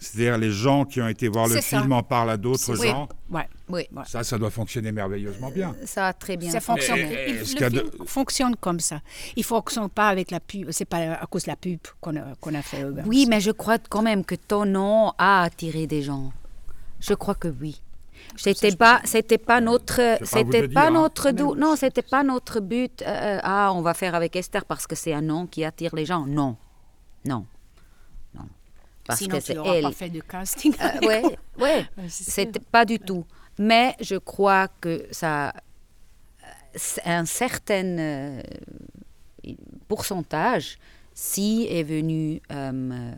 C'est-à-dire 0.02 0.38
les 0.38 0.50
gens 0.50 0.86
qui 0.86 0.98
ont 1.02 1.08
été 1.08 1.28
voir 1.28 1.46
le 1.46 1.56
ça. 1.60 1.78
film 1.78 1.92
en 1.92 2.02
parlent 2.02 2.30
à 2.30 2.38
d'autres 2.38 2.74
Oui. 2.80 2.88
gens. 2.88 3.06
Ouais. 3.28 3.46
Oui, 3.68 3.86
Ça, 4.06 4.24
ça 4.24 4.38
doit 4.38 4.48
fonctionner 4.50 4.92
merveilleusement 4.92 5.50
bien. 5.50 5.76
ça 5.84 6.06
a 6.06 6.12
très 6.14 6.38
bien 6.38 6.50
Ça 6.50 6.60
fonctionne. 6.60 6.96
Et- 7.00 7.02
et- 7.02 7.30
Il- 7.30 7.36
est-ce 7.36 7.52
le 7.62 7.68
film 7.70 7.82
de- 7.82 8.06
fonctionne 8.06 8.56
comme 8.56 8.80
ça. 8.80 9.00
Il 9.36 9.44
fonctionne 9.44 9.90
pas 9.90 10.08
avec 10.08 10.30
la 10.30 10.40
pub. 10.40 10.70
C'est 10.70 10.86
pas 10.86 10.96
à 11.20 11.26
cause 11.26 11.42
de 11.44 11.48
la 11.50 11.56
pub 11.56 11.80
qu'on 12.00 12.16
a, 12.16 12.34
qu'on 12.40 12.54
a 12.54 12.62
fait. 12.62 12.82
Oui, 13.04 13.26
mais 13.28 13.40
je 13.42 13.50
crois 13.50 13.76
quand 13.78 14.00
même 14.00 14.24
que 14.24 14.36
ton 14.36 14.64
nom 14.64 15.12
a 15.18 15.42
attiré 15.42 15.86
des 15.86 16.00
gens. 16.02 16.32
Je 17.00 17.12
crois 17.12 17.34
que 17.34 17.48
oui. 17.48 17.82
C'était 18.36 18.74
pas, 18.76 19.00
c'était 19.04 19.38
pas 19.38 19.60
notre, 19.60 19.96
pas 20.18 20.24
c'était 20.24 20.68
dire, 20.68 20.74
pas 20.74 20.86
hein. 20.88 20.90
notre, 20.92 21.30
dou- 21.30 21.54
non, 21.54 21.76
c'était 21.76 22.02
pas 22.02 22.22
notre 22.22 22.60
but. 22.60 23.02
euh, 23.02 23.38
ah, 23.42 23.72
on 23.74 23.82
va 23.82 23.94
faire 23.94 24.14
avec 24.14 24.36
Esther 24.36 24.64
parce 24.64 24.86
que 24.86 24.94
c'est 24.94 25.12
un 25.12 25.20
nom 25.22 25.46
qui 25.46 25.64
attire 25.64 25.94
les 25.94 26.06
gens. 26.06 26.24
Non, 26.26 26.56
non, 27.24 27.46
non, 28.34 28.46
parce 29.06 29.18
Sinon, 29.20 29.36
que 29.38 29.42
c'est 29.42 29.56
elle. 29.56 29.82
pas 29.82 29.92
fait 29.92 30.10
de 30.10 30.20
casting. 30.20 30.74
Euh, 30.80 31.06
ouais, 31.06 31.22
ouais. 31.58 31.86
C'était 32.08 32.60
pas 32.60 32.84
du 32.84 32.98
tout. 32.98 33.24
Mais 33.58 33.94
je 34.00 34.16
crois 34.16 34.68
que 34.80 35.06
ça, 35.10 35.52
c'est 36.74 37.04
un 37.04 37.26
certain 37.26 37.98
euh, 37.98 38.42
pourcentage 39.88 40.78
si 41.12 41.66
est 41.68 41.82
venu 41.82 42.40
euh, 42.52 43.12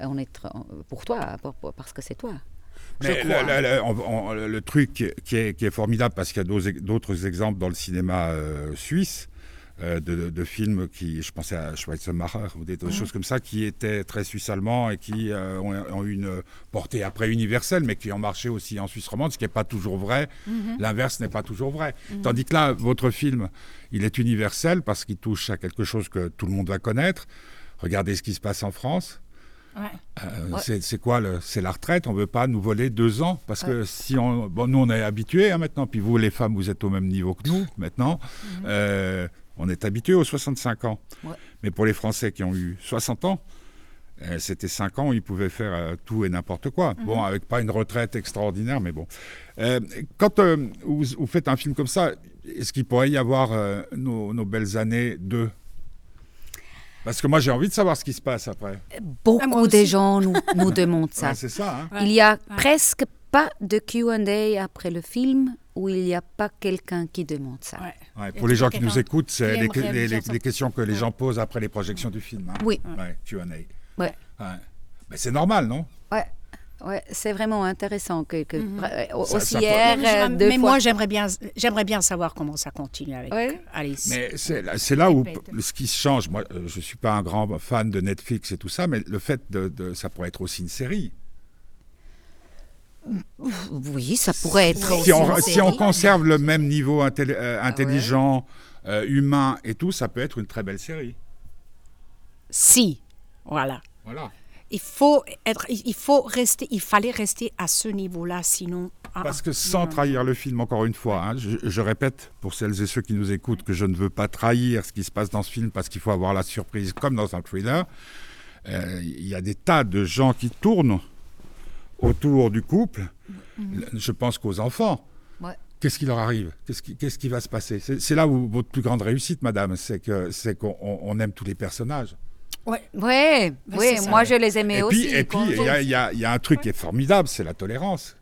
en 0.00 0.18
être 0.18 0.48
pour 0.88 1.04
toi, 1.04 1.36
pour- 1.40 1.54
pour- 1.54 1.72
parce 1.72 1.92
que 1.92 2.02
c'est 2.02 2.14
toi. 2.16 2.32
Je 3.00 3.08
Mais 3.08 3.20
crois. 3.20 3.42
le, 3.42 3.62
le- 3.62 3.74
le- 3.76 3.82
on- 3.82 4.28
on- 4.28 4.34
le 4.34 4.60
truc 4.60 4.92
qui 4.92 5.04
est, 5.36 5.54
qui 5.54 5.66
est 5.66 5.70
formidable, 5.70 6.14
parce 6.14 6.32
qu'il 6.32 6.42
y 6.42 6.46
a 6.46 6.80
d'autres 6.80 7.26
exemples 7.26 7.58
dans 7.58 7.68
le 7.68 7.74
cinéma 7.74 8.28
euh, 8.30 8.74
suisse, 8.74 9.28
euh, 9.82 10.00
de, 10.00 10.30
de 10.30 10.44
films 10.44 10.88
qui, 10.88 11.20
je 11.22 11.30
pensais 11.32 11.54
à 11.56 11.74
Schweitzer-Macher 11.76 12.56
ou 12.58 12.64
des, 12.64 12.78
des 12.78 12.90
choses 12.90 13.12
comme 13.12 13.22
ça, 13.24 13.38
qui 13.40 13.64
étaient 13.64 14.04
très 14.04 14.24
suisse-allemands 14.24 14.88
et 14.88 14.96
qui 14.96 15.30
euh, 15.30 15.60
ont, 15.60 15.74
ont 15.94 16.04
eu 16.04 16.14
une 16.14 16.40
portée 16.72 17.02
après 17.02 17.30
universelle, 17.30 17.84
mais 17.84 17.96
qui 17.96 18.10
ont 18.10 18.18
marché 18.18 18.48
aussi 18.48 18.80
en 18.80 18.86
Suisse 18.86 19.06
romande, 19.08 19.32
ce 19.32 19.36
qui 19.38 19.44
n'est 19.44 19.48
pas 19.48 19.64
toujours 19.64 19.98
vrai. 19.98 20.28
L'inverse 20.78 21.20
n'est 21.20 21.28
pas 21.28 21.42
toujours 21.42 21.70
vrai. 21.72 21.94
Tandis 22.22 22.46
que 22.46 22.54
là, 22.54 22.72
votre 22.72 23.10
film, 23.10 23.50
il 23.92 24.02
est 24.04 24.16
universel 24.16 24.80
parce 24.80 25.04
qu'il 25.04 25.18
touche 25.18 25.50
à 25.50 25.58
quelque 25.58 25.84
chose 25.84 26.08
que 26.08 26.28
tout 26.28 26.46
le 26.46 26.52
monde 26.52 26.68
va 26.70 26.78
connaître. 26.78 27.26
Regardez 27.78 28.16
ce 28.16 28.22
qui 28.22 28.32
se 28.32 28.40
passe 28.40 28.62
en 28.62 28.70
France. 28.70 29.20
Euh, 29.76 30.48
Ouais. 30.50 30.80
c'est- 30.80 30.98
quoi 30.98 31.20
C'est 31.40 31.60
la 31.60 31.70
retraite? 31.70 32.06
On 32.06 32.12
ne 32.14 32.18
veut 32.18 32.26
pas 32.26 32.46
nous 32.46 32.60
voler 32.60 32.88
deux 32.90 33.22
ans? 33.22 33.40
Parce 33.46 33.62
que 33.62 33.84
si 33.84 34.16
on, 34.18 34.46
bon, 34.48 34.66
nous 34.66 34.78
on 34.78 34.88
est 34.90 35.02
habitués 35.02 35.50
hein, 35.52 35.58
maintenant. 35.58 35.86
Puis 35.86 36.00
vous 36.00 36.16
les 36.16 36.30
femmes, 36.30 36.54
vous 36.54 36.70
êtes 36.70 36.82
au 36.84 36.90
même 36.90 37.06
niveau 37.08 37.34
que 37.34 37.48
nous 37.48 37.66
maintenant. 37.76 38.18
Euh, 38.64 39.28
on 39.58 39.68
est 39.68 39.84
habitués 39.84 40.14
aux 40.14 40.24
65 40.24 40.84
ans. 40.84 40.98
Ouais. 41.24 41.34
Mais 41.62 41.70
pour 41.70 41.84
les 41.86 41.92
Français 41.92 42.32
qui 42.32 42.42
ont 42.44 42.54
eu 42.54 42.76
60 42.80 43.24
ans, 43.26 43.40
euh, 44.22 44.38
c'était 44.38 44.68
5 44.68 44.98
ans 44.98 45.08
où 45.08 45.12
ils 45.12 45.22
pouvaient 45.22 45.50
faire 45.50 45.96
tout 46.06 46.24
et 46.24 46.28
n'importe 46.30 46.70
quoi. 46.70 46.94
Bon, 47.04 47.22
avec 47.22 47.46
pas 47.46 47.60
une 47.60 47.70
retraite 47.70 48.16
extraordinaire, 48.16 48.80
mais 48.80 48.92
bon. 48.92 49.06
Quand 50.16 50.40
vous, 50.84 51.02
vous 51.18 51.26
faites 51.26 51.48
un 51.48 51.56
film 51.56 51.74
comme 51.74 51.86
ça, 51.86 52.12
est-ce 52.46 52.72
qu'il 52.72 52.84
pourrait 52.86 53.10
y 53.10 53.16
avoir 53.18 53.50
nos, 53.94 54.32
nos 54.32 54.44
belles 54.46 54.76
années 54.78 55.16
2 55.18 55.50
Parce 57.06 57.22
que 57.22 57.28
moi 57.28 57.38
j'ai 57.40 57.52
envie 57.52 57.68
de 57.68 57.72
savoir 57.72 57.96
ce 57.96 58.04
qui 58.04 58.12
se 58.12 58.20
passe 58.20 58.48
après. 58.48 58.80
Beaucoup 59.24 59.64
Ah, 59.64 59.66
de 59.68 59.84
gens 59.84 60.20
nous, 60.20 60.34
nous 60.56 60.70
demandent 60.82 61.14
ça. 61.14 61.28
Ouais, 61.28 61.34
c'est 61.36 61.48
ça. 61.48 61.78
hein. 61.78 61.88
Ouais. 61.92 62.02
Il 62.02 62.10
y 62.12 62.20
a 62.20 62.36
presque 62.56 63.04
pas 63.30 63.48
de 63.60 63.78
Q&A 63.78 64.62
après 64.62 64.90
le 64.90 65.00
film 65.00 65.54
où 65.76 65.88
il 65.88 66.02
n'y 66.02 66.14
a 66.16 66.20
pas 66.20 66.48
quelqu'un 66.48 67.06
qui 67.06 67.24
demande 67.24 67.58
ça. 67.62 67.78
Ouais. 67.80 67.94
Ouais, 68.22 68.28
Et 68.30 68.32
pour 68.32 68.48
les 68.48 68.56
gens 68.56 68.70
qui 68.70 68.80
nous 68.80 68.98
écoutent, 68.98 69.30
c'est 69.30 69.56
les, 69.56 69.68
questions 70.40 70.70
que 70.72 70.80
les 70.80 70.94
gens 70.96 71.12
posent 71.12 71.38
après 71.38 71.60
les 71.60 71.68
projections 71.68 72.10
du 72.10 72.20
film. 72.20 72.50
hein. 72.50 72.58
Oui. 72.64 72.80
Ouais, 72.98 73.16
Q&A. 73.24 73.44
Ouais. 73.44 73.66
Ouais. 74.40 74.46
Mais 75.08 75.16
c'est 75.16 75.30
normal, 75.30 75.66
non? 75.68 75.86
Ouais, 76.10 76.24
ouais, 76.84 77.02
c'est 77.10 77.32
vraiment 77.32 77.64
intéressant 77.64 78.24
que, 78.24 78.42
que 78.44 78.56
euh, 78.56 79.14
aussi 79.16 79.56
hier, 79.58 79.96
mais 79.98 80.22
euh, 80.24 80.28
deux 80.28 80.48
mais 80.48 80.58
fois. 80.58 80.70
moi, 80.70 80.78
j'aimerais 80.78 81.06
bien, 81.06 81.26
j'aimerais 81.56 81.84
bien 81.84 82.00
savoir 82.02 82.34
comment 82.34 82.56
ça 82.56 82.70
continue 82.70 83.14
avec 83.14 83.32
Ouais. 83.32 83.60
Alice. 83.72 84.08
Mais 84.08 84.30
c'est 84.36 84.62
là- 84.96 85.10
où 85.10 85.24
ce 85.60 85.72
qui 85.72 85.86
se 85.86 85.98
change. 85.98 86.28
Moi, 86.28 86.44
euh, 86.52 86.66
je 86.66 86.80
suis 86.80 86.96
pas 86.96 87.12
un 87.12 87.22
grand 87.22 87.58
fan 87.58 87.90
de 87.90 88.00
Netflix 88.00 88.52
et 88.52 88.58
tout 88.58 88.68
ça, 88.68 88.86
mais 88.86 89.00
le 89.06 89.18
fait 89.18 89.40
de, 89.50 89.68
de- 89.68 89.94
ça 89.94 90.10
pourrait 90.10 90.28
être 90.28 90.40
aussi 90.40 90.62
une 90.62 90.68
série. 90.68 91.12
Oui, 93.70 94.16
ça 94.16 94.32
pourrait 94.42 94.70
être 94.70 94.88
Si 94.88 95.12
aussi 95.12 95.12
on, 95.12 95.36
une 95.36 95.40
si 95.42 95.60
on 95.60 95.72
conserve 95.72 96.24
le 96.24 96.38
même 96.38 96.66
niveau 96.66 97.04
intelli- 97.04 97.36
euh, 97.36 97.58
Ah 97.62 97.66
intelligent, 97.68 98.44
euh, 98.86 99.04
humain 99.06 99.58
et 99.62 99.74
tout, 99.76 99.92
ça 99.92 100.08
peut 100.08 100.20
être 100.20 100.38
une 100.38 100.46
très 100.46 100.64
belle 100.64 100.78
série. 100.80 101.14
Si, 102.50 103.00
voilà. 103.44 103.80
Voilà. 104.04 104.30
Il 104.70 104.80
faut 104.80 105.22
être, 105.44 105.64
il 105.68 105.94
faut 105.94 106.22
rester, 106.22 106.66
il 106.72 106.80
fallait 106.80 107.12
rester 107.12 107.52
à 107.56 107.68
ce 107.68 107.86
niveau-là, 107.88 108.42
sinon. 108.42 108.90
ah, 109.14 109.22
Parce 109.22 109.40
que 109.40 109.50
ah, 109.50 109.54
sans 109.54 109.86
trahir 109.86 110.24
le 110.24 110.34
film, 110.34 110.60
encore 110.60 110.84
une 110.84 110.94
fois, 110.94 111.22
hein, 111.24 111.36
je, 111.36 111.50
je 111.62 111.80
répète 111.80 112.32
pour 112.40 112.52
celles 112.54 112.80
et 112.82 112.86
ceux 112.86 113.00
qui 113.02 113.12
nous 113.14 113.30
écoutent 113.30 113.62
que 113.62 113.72
je 113.72 113.86
ne 113.86 113.94
veux 113.94 114.10
pas 114.10 114.26
trahir 114.26 114.84
ce 114.84 114.92
qui 114.92 115.04
se 115.04 115.10
passe 115.12 115.30
dans 115.30 115.44
ce 115.44 115.50
film 115.52 115.70
parce 115.70 115.88
qu'il 115.88 116.00
faut 116.00 116.10
avoir 116.10 116.34
la 116.34 116.42
surprise 116.42 116.92
comme 116.92 117.14
dans 117.14 117.36
un 117.36 117.42
thriller. 117.42 117.84
Euh, 118.68 119.00
Il 119.02 119.28
y 119.28 119.36
a 119.36 119.40
des 119.40 119.54
tas 119.54 119.84
de 119.84 120.04
gens 120.04 120.32
qui 120.32 120.50
tournent 120.50 120.98
autour 121.98 122.50
du 122.50 122.62
couple. 122.62 123.06
Je 123.94 124.12
pense 124.12 124.38
qu'aux 124.38 124.58
enfants. 124.60 125.06
Ouais. 125.40 125.54
Qu'est-ce 125.80 125.98
qui 125.98 126.06
leur 126.06 126.18
arrive? 126.18 126.52
Qu'est-ce 126.66 126.82
qui, 126.82 126.96
qu'est-ce 126.96 127.18
qui 127.18 127.28
va 127.28 127.40
se 127.40 127.48
passer? 127.48 127.78
C'est 127.78 128.00
c'est 128.00 128.14
là 128.14 128.26
où 128.26 128.48
votre 128.48 128.68
plus 128.68 128.82
grande 128.82 129.02
réussite, 129.02 129.42
madame, 129.42 129.76
c'est 129.76 130.00
que 130.00 130.30
c'est 130.30 130.58
qu'on 130.58 130.76
on- 130.80 130.98
on 131.02 131.20
aime 131.20 131.32
tous 131.32 131.44
les 131.44 131.54
personnages. 131.54 132.16
Ouais. 132.66 132.82
Oui, 132.94 133.50
Ben, 133.66 134.08
moi 134.10 134.24
je 134.24 134.34
les 134.34 134.58
aimais 134.58 134.78
Et 134.78 134.82
aussi. 134.82 135.06
puis, 135.06 135.14
et 135.16 135.24
puis, 135.24 135.38
il 135.50 135.62
y 135.62 135.94
a, 135.94 136.12
y 136.12 136.18
y 136.18 136.24
un 136.26 136.38
truc 136.38 136.60
qui 136.60 136.68
est 136.68 136.76
formidable, 136.76 137.28
c'est 137.28 137.44
la 137.44 137.54
tolérance. 137.54 138.16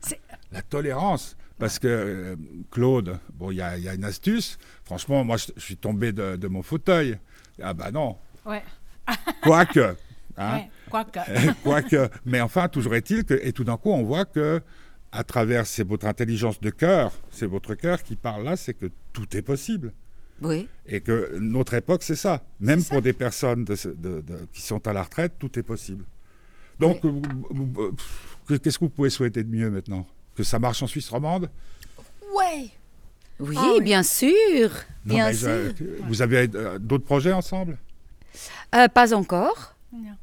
C'est- 0.00 0.20
La 0.52 0.62
tolérance. 0.62 1.36
Parce 1.58 1.78
que 1.78 1.88
euh, 1.88 2.36
Claude, 2.70 3.18
bon, 3.34 3.50
il 3.50 3.56
y 3.56 3.60
a, 3.62 3.76
il 3.76 3.84
y 3.84 3.88
a 3.88 3.94
une 3.94 4.04
astuce. 4.04 4.56
Franchement, 4.84 5.24
moi, 5.24 5.36
je, 5.36 5.46
je 5.56 5.60
suis 5.60 5.76
tombé 5.76 6.12
de, 6.12 6.36
de 6.36 6.48
mon 6.48 6.62
fauteuil. 6.62 7.18
Ah 7.62 7.74
bah 7.74 7.90
non. 7.90 8.16
Ouais. 8.46 8.62
Quoique. 9.42 9.94
hein. 10.38 10.54
Ouais. 10.56 10.70
Quoique. 10.88 11.18
Quoique. 11.62 12.08
Mais 12.24 12.40
enfin, 12.40 12.68
toujours 12.68 12.94
est-il 12.94 13.24
que, 13.24 13.34
et 13.42 13.52
tout 13.52 13.64
d'un 13.64 13.76
coup, 13.76 13.90
on 13.90 14.02
voit 14.04 14.24
que, 14.24 14.62
à 15.12 15.22
travers 15.24 15.66
c'est 15.66 15.86
votre 15.86 16.06
intelligence 16.06 16.60
de 16.60 16.70
cœur, 16.70 17.12
c'est 17.30 17.46
votre 17.46 17.74
cœur 17.74 18.02
qui 18.02 18.16
parle 18.16 18.44
là, 18.44 18.56
c'est 18.56 18.72
que 18.74 18.86
tout 19.12 19.36
est 19.36 19.42
possible. 19.42 19.92
Oui, 20.42 20.68
Et 20.86 21.00
que 21.00 21.36
notre 21.38 21.74
époque, 21.74 22.02
c'est 22.02 22.16
ça. 22.16 22.42
Même 22.60 22.82
pour 22.84 23.02
des 23.02 23.12
personnes 23.12 23.64
de 23.64 23.74
ce- 23.74 23.88
de- 23.88 24.20
de- 24.22 24.46
qui 24.52 24.62
sont 24.62 24.86
à 24.88 24.92
la 24.92 25.02
retraite, 25.02 25.34
tout 25.38 25.58
est 25.58 25.62
possible. 25.62 26.04
Donc, 26.78 27.04
vous- 27.04 27.92
pff, 27.92 28.58
qu'est-ce 28.62 28.78
que 28.78 28.84
vous 28.84 28.90
pouvez 28.90 29.10
souhaiter 29.10 29.44
de 29.44 29.50
mieux 29.50 29.70
maintenant? 29.70 30.06
Que 30.34 30.42
ça 30.42 30.58
marche 30.58 30.82
en 30.82 30.86
Suisse 30.86 31.08
romande? 31.10 31.50
Ouais. 32.34 32.70
oui, 33.38 33.56
Ah 33.58 33.72
oui. 33.76 33.84
bien 33.84 34.02
sûr, 34.02 34.70
Non, 35.04 35.14
bien 35.14 35.32
sûr. 35.32 35.48
je- 35.78 36.02
Vous 36.08 36.22
avez 36.22 36.48
euh, 36.54 36.78
d'autres 36.78 37.04
projets 37.04 37.32
ensemble? 37.32 37.76
Euh, 38.74 38.88
pas 38.88 39.12
encore. 39.14 39.74
Non. 39.92 40.14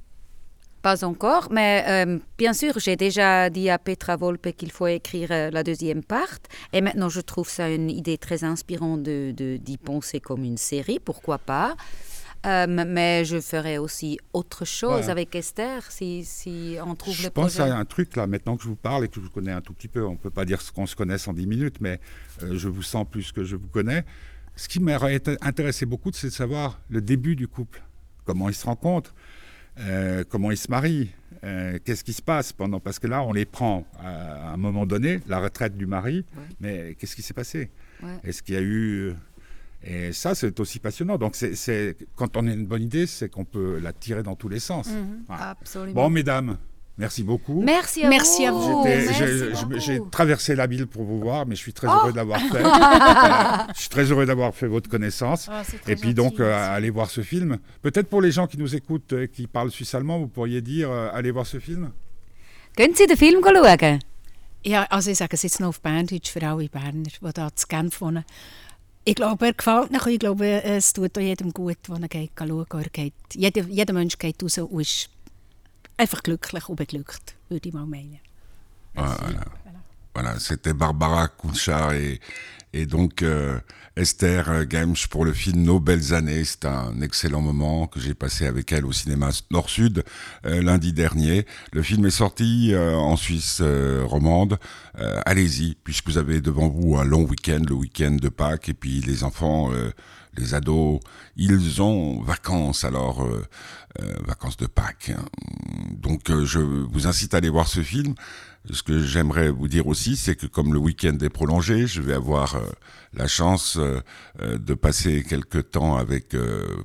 Pas 0.81 1.03
encore, 1.03 1.49
mais 1.51 1.83
euh, 1.87 2.19
bien 2.37 2.53
sûr, 2.53 2.79
j'ai 2.79 2.95
déjà 2.95 3.49
dit 3.49 3.69
à 3.69 3.77
Petra 3.79 4.15
Volpe 4.15 4.51
qu'il 4.55 4.71
faut 4.71 4.87
écrire 4.87 5.29
euh, 5.31 5.49
la 5.51 5.63
deuxième 5.63 6.03
part. 6.03 6.37
Et 6.71 6.81
maintenant, 6.81 7.09
je 7.09 7.19
trouve 7.19 7.49
ça 7.49 7.69
une 7.69 7.89
idée 7.89 8.17
très 8.17 8.43
inspirante 8.43 9.03
de, 9.03 9.31
de- 9.35 9.57
d'y 9.57 9.77
penser 9.77 10.19
comme 10.19 10.43
une 10.43 10.57
série, 10.57 10.99
pourquoi 10.99 11.39
pas. 11.39 11.75
Euh, 12.45 12.67
mais 12.87 13.25
je 13.25 13.41
ferai 13.41 13.79
aussi 13.79 14.19
autre 14.31 14.63
chose 14.63 15.09
avec 15.09 15.35
Esther 15.35 15.81
si, 15.91 16.23
si 16.23 16.77
on 16.85 16.95
trouve 16.95 17.15
Je 17.15 17.23
le 17.23 17.29
pense 17.31 17.55
projet. 17.55 17.69
à 17.71 17.75
un 17.75 17.83
truc 17.83 18.15
là, 18.15 18.27
maintenant 18.27 18.55
que 18.55 18.63
je 18.63 18.67
vous 18.69 18.75
parle 18.75 19.03
et 19.05 19.07
que 19.07 19.15
je 19.15 19.21
vous 19.21 19.31
connais 19.31 19.51
un 19.51 19.61
tout 19.61 19.73
petit 19.73 19.87
peu. 19.87 20.05
On 20.05 20.11
ne 20.11 20.17
peut 20.17 20.29
pas 20.29 20.45
dire 20.45 20.61
ce 20.61 20.71
qu'on 20.71 20.85
se 20.85 20.95
connaisse 20.95 21.27
en 21.27 21.33
10 21.33 21.47
minutes, 21.47 21.77
mais 21.81 21.99
je 22.51 22.67
vous 22.69 22.83
sens 22.83 23.05
plus 23.09 23.31
que 23.31 23.43
je 23.43 23.55
vous 23.55 23.67
connais. 23.67 24.05
Ce 24.55 24.67
qui 24.69 24.79
m'aurait 24.79 25.19
intéressé 25.41 25.85
beaucoup, 25.87 26.11
c'est 26.13 26.27
de 26.27 26.31
savoir 26.33 26.79
le 26.89 27.01
début 27.01 27.35
du 27.35 27.47
couple. 27.47 27.81
Comment 28.25 28.47
ils 28.49 28.55
se 28.55 28.65
rencontrent, 28.65 29.13
euh, 29.79 30.23
comment 30.27 30.51
ils 30.51 30.57
se 30.57 30.69
marient, 30.71 31.09
euh, 31.43 31.77
qu'est-ce 31.83 32.03
qui 32.03 32.13
se 32.13 32.21
passe 32.21 32.51
pendant. 32.53 32.79
Parce 32.79 32.99
que 32.99 33.07
là, 33.07 33.21
on 33.23 33.33
les 33.33 33.45
prend 33.45 33.85
à, 33.99 34.49
à 34.49 34.53
un 34.53 34.57
moment 34.57 34.85
donné, 34.85 35.19
la 35.27 35.39
retraite 35.39 35.77
du 35.77 35.85
mari, 35.85 36.25
Ouais. 36.35 36.43
mais 36.59 36.95
qu'est-ce 36.99 37.15
qui 37.15 37.21
s'est 37.21 37.33
passé? 37.33 37.69
Ouais. 38.01 38.09
Est-ce 38.23 38.41
qu'il 38.43 38.55
y 38.55 38.57
a 38.57 38.61
eu. 38.61 39.13
Et 39.83 40.11
ça, 40.11 40.33
c'est 40.35 40.59
aussi 40.59 40.79
passionnant. 40.79 41.17
Donc, 41.17 41.35
c'est- 41.35 41.95
quand 42.15 42.35
on 42.35 42.47
a 42.47 42.51
une 42.51 42.65
bonne 42.65 42.81
idée, 42.81 43.05
c'est 43.05 43.29
qu'on 43.29 43.45
peut 43.45 43.79
la 43.79 43.93
tirer 43.93 44.23
dans 44.23 44.35
tous 44.35 44.49
les 44.49 44.59
sens. 44.59 44.89
Voilà. 45.27 45.49
Absolument. 45.51 45.93
Bon, 46.03 46.09
mesdames, 46.09 46.57
merci 46.97 47.23
beaucoup. 47.23 47.61
merci 47.61 48.03
à 48.03 48.09
Merci 48.09 48.45
à 48.45 48.51
vous. 48.51 48.59
vous. 48.81 48.85
J'ai- 48.85 49.49
beaucoup. 49.51 49.73
je- 49.73 49.79
J'ai 49.79 50.01
traversé 50.11 50.55
la 50.55 50.67
ville 50.67 50.87
pour 50.87 51.03
vous 51.03 51.19
voir, 51.19 51.45
mais 51.45 51.55
je 51.55 51.61
suis 51.61 51.73
très 51.73 51.87
heureux 51.87 52.11
de 52.11 52.17
l'avoir 52.17 52.39
fait. 52.41 52.61
Voilà. 52.61 53.67
je 53.75 53.79
suis 53.81 53.89
très 53.89 54.05
heureux 54.11 54.25
d'avoir 54.25 54.53
fait 54.53 54.67
votre 54.67 54.89
connaissance. 54.89 55.49
C'est 55.63 55.81
très 55.81 55.91
Et 55.93 55.95
puis 55.95 56.09
gentil, 56.09 56.13
donc, 56.15 56.39
euh, 56.39 56.75
allez 56.75 56.89
voir 56.89 57.09
ce 57.09 57.21
film. 57.21 57.57
Peut-être 57.81 58.07
pour 58.09 58.21
les 58.21 58.31
gens 58.31 58.47
qui 58.47 58.57
nous 58.57 58.75
écoutent, 58.75 59.13
euh, 59.13 59.27
qui 59.27 59.47
parlent 59.47 59.71
suisse-allemand, 59.71 60.19
vous 60.19 60.27
pourriez 60.27 60.61
dire, 60.61 60.89
euh, 60.91 61.09
allez 61.13 61.31
voir 61.31 61.45
ce 61.45 61.59
film 61.59 61.91
Können 62.75 62.93
Sie 62.95 63.07
den 63.07 63.17
Film 63.17 63.41
schauen? 63.43 63.99
Ja, 64.63 64.83
also 64.89 65.11
ich 65.11 65.17
sage 65.17 65.33
es 65.35 65.43
jetzt 65.43 65.59
noch 65.59 65.69
auf 65.69 65.79
Berndeutsch 65.81 66.29
für 66.31 66.41
alle 66.45 66.67
Berner, 66.67 67.03
die 67.03 67.33
da 67.33 67.49
zu 67.55 67.67
Genf 67.67 68.01
wohnen. 68.01 68.23
Ich 69.05 69.15
glaube, 69.15 69.45
er 69.45 69.53
gefällt 69.53 69.91
euch. 69.91 70.07
Ich 70.13 70.19
glaube, 70.19 70.45
es 70.63 70.91
tut 70.91 71.17
auch 71.17 71.21
jedem 71.21 71.53
gut, 71.53 71.77
der 71.87 71.95
ihn 71.95 72.09
geht 72.09 72.31
schauen. 72.37 72.65
Er 72.73 72.89
geht, 72.89 73.13
jeder, 73.33 73.61
jeder 73.61 73.93
Mensch 73.93 74.17
geht 74.17 74.43
raus 74.43 74.57
und 74.57 74.81
ist 74.81 75.09
einfach 75.97 76.23
glücklich 76.23 76.69
und 76.69 76.75
beglückt, 76.75 77.35
würde 77.49 77.67
ich 77.67 77.73
mal 77.73 77.85
meinen. 77.85 78.19
Voilà, 78.95 79.45
voilà 80.13 80.39
c'était 80.39 80.73
Barbara 80.73 81.27
Kunchar 81.27 81.93
et, 81.93 82.19
et 82.73 82.87
donc 82.87 83.21
euh, 83.21 83.59
Esther 83.95 84.67
Gemsch 84.67 85.07
pour 85.07 85.23
le 85.23 85.33
film 85.33 85.61
Nos 85.61 85.79
belles 85.79 86.15
années. 86.15 86.43
C'est 86.45 86.65
un 86.65 86.99
excellent 87.01 87.41
moment 87.41 87.85
que 87.87 87.99
j'ai 87.99 88.15
passé 88.15 88.47
avec 88.47 88.71
elle 88.71 88.85
au 88.85 88.91
cinéma 88.91 89.29
Nord-Sud 89.51 90.03
euh, 90.45 90.61
lundi 90.63 90.93
dernier. 90.93 91.45
Le 91.73 91.83
film 91.83 92.07
est 92.07 92.11
sorti 92.11 92.73
euh, 92.73 92.95
en 92.95 93.15
Suisse 93.15 93.61
romande. 93.61 94.57
Allez-y, 95.25 95.75
puisque 95.83 96.09
vous 96.09 96.17
avez 96.17 96.41
devant 96.41 96.69
vous 96.69 96.97
un 96.97 97.03
long 97.03 97.23
week-end, 97.23 97.61
le 97.67 97.75
week-end 97.75 98.17
de 98.19 98.29
Pâques, 98.29 98.69
et 98.69 98.73
puis 98.73 99.01
les 99.01 99.23
enfants... 99.23 99.71
euh, 100.37 100.41
les 100.41 100.53
ados, 100.53 100.99
ils 101.35 101.81
ont 101.81 102.21
vacances, 102.21 102.83
alors 102.83 103.23
euh, 103.23 103.45
euh, 104.01 104.13
vacances 104.25 104.57
de 104.57 104.67
Pâques. 104.67 105.11
Hein. 105.15 105.25
Donc 105.91 106.29
euh, 106.29 106.45
je 106.45 106.59
vous 106.59 107.07
incite 107.07 107.33
à 107.33 107.37
aller 107.37 107.49
voir 107.49 107.67
ce 107.67 107.81
film. 107.81 108.15
Ce 108.71 108.83
que 108.83 108.99
j'aimerais 108.99 109.49
vous 109.49 109.69
dire 109.69 109.87
aussi, 109.87 110.17
c'est 110.17 110.35
que 110.35 110.45
comme 110.45 110.73
le 110.73 110.79
week-end 110.79 111.17
est 111.21 111.29
prolongé, 111.29 111.87
je 111.87 112.01
vais 112.01 112.13
avoir 112.13 112.61
la 113.13 113.25
chance 113.25 113.79
de 114.41 114.73
passer 114.73 115.23
quelques 115.23 115.71
temps 115.71 115.95
avec 115.95 116.35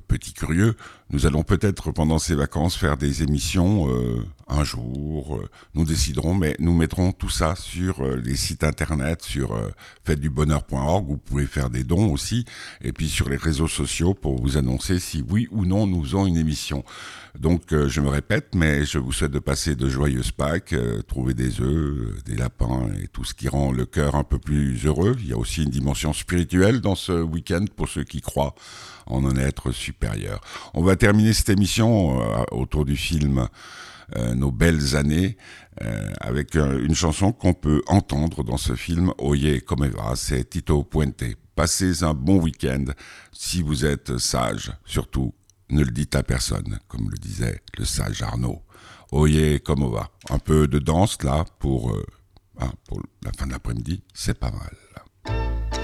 Petit 0.07 0.31
Curieux. 0.31 0.77
Nous 1.13 1.25
allons 1.25 1.43
peut-être 1.43 1.91
pendant 1.91 2.19
ces 2.19 2.35
vacances 2.35 2.75
faire 2.75 2.97
des 2.97 3.23
émissions 3.23 3.87
un 4.47 4.63
jour, 4.63 5.39
nous 5.73 5.85
déciderons, 5.85 6.33
mais 6.33 6.55
nous 6.59 6.73
mettrons 6.73 7.11
tout 7.11 7.29
ça 7.29 7.55
sur 7.55 8.03
les 8.03 8.35
sites 8.35 8.63
internet, 8.63 9.21
sur 9.21 9.55
fêtedubonheur.org, 10.05 11.07
vous 11.07 11.17
pouvez 11.17 11.45
faire 11.45 11.69
des 11.69 11.83
dons 11.83 12.11
aussi, 12.11 12.45
et 12.81 12.91
puis 12.91 13.09
sur 13.09 13.29
les 13.29 13.37
réseaux 13.37 13.67
sociaux 13.67 14.13
pour 14.15 14.41
vous 14.41 14.57
annoncer 14.57 14.99
si 14.99 15.23
oui 15.29 15.47
ou 15.51 15.65
non 15.65 15.87
nous 15.87 16.03
faisons 16.03 16.25
une 16.25 16.37
émission. 16.37 16.83
Donc 17.39 17.73
euh, 17.73 17.89
je 17.89 17.99
me 17.99 18.09
répète, 18.09 18.53
mais 18.53 18.85
je 18.85 18.99
vous 18.99 19.11
souhaite 19.11 19.31
de 19.31 19.39
passer 19.39 19.75
de 19.75 19.89
joyeuses 19.89 20.31
Pâques, 20.31 20.73
euh, 20.73 21.01
trouver 21.01 21.33
des 21.33 21.61
œufs, 21.61 21.97
euh, 21.97 22.15
des 22.25 22.35
lapins 22.35 22.87
et 23.01 23.07
tout 23.07 23.23
ce 23.23 23.33
qui 23.33 23.47
rend 23.47 23.71
le 23.71 23.85
cœur 23.85 24.15
un 24.15 24.23
peu 24.23 24.37
plus 24.37 24.85
heureux. 24.85 25.15
Il 25.19 25.29
y 25.29 25.33
a 25.33 25.37
aussi 25.37 25.63
une 25.63 25.71
dimension 25.71 26.13
spirituelle 26.13 26.79
dans 26.79 26.95
ce 26.95 27.11
week-end 27.11 27.65
pour 27.75 27.89
ceux 27.89 28.03
qui 28.03 28.21
croient 28.21 28.53
en 29.05 29.25
un 29.25 29.35
être 29.37 29.71
supérieur. 29.71 30.39
On 30.73 30.83
va 30.83 30.95
terminer 30.95 31.33
cette 31.33 31.49
émission 31.49 32.19
autour 32.51 32.85
du 32.85 32.95
film 32.95 33.47
Nos 34.35 34.51
belles 34.51 34.95
années 34.95 35.37
avec 36.19 36.55
une 36.55 36.95
chanson 36.95 37.31
qu'on 37.31 37.53
peut 37.53 37.81
entendre 37.87 38.43
dans 38.43 38.57
ce 38.57 38.75
film 38.75 39.11
Oye 39.17 39.61
comme 39.61 39.87
va, 39.87 40.15
c'est 40.15 40.49
Tito 40.49 40.83
Puente. 40.83 41.23
Passez 41.55 42.03
un 42.03 42.13
bon 42.13 42.41
week-end 42.41 42.85
si 43.31 43.61
vous 43.61 43.85
êtes 43.85 44.17
sage, 44.17 44.71
surtout 44.85 45.33
ne 45.69 45.83
le 45.83 45.91
dites 45.91 46.15
à 46.15 46.23
personne, 46.23 46.79
comme 46.87 47.09
le 47.09 47.17
disait 47.17 47.61
le 47.77 47.85
sage 47.85 48.21
Arnaud. 48.21 48.61
Oye, 49.11 49.59
comment 49.63 49.89
va 49.89 50.09
Un 50.29 50.39
peu 50.39 50.67
de 50.67 50.79
danse 50.79 51.21
là 51.23 51.45
pour, 51.59 51.91
euh, 51.91 52.03
pour 52.87 53.01
la 53.23 53.31
fin 53.37 53.45
de 53.45 53.51
l'après-midi, 53.51 54.03
c'est 54.13 54.37
pas 54.37 54.51
mal. 54.51 55.82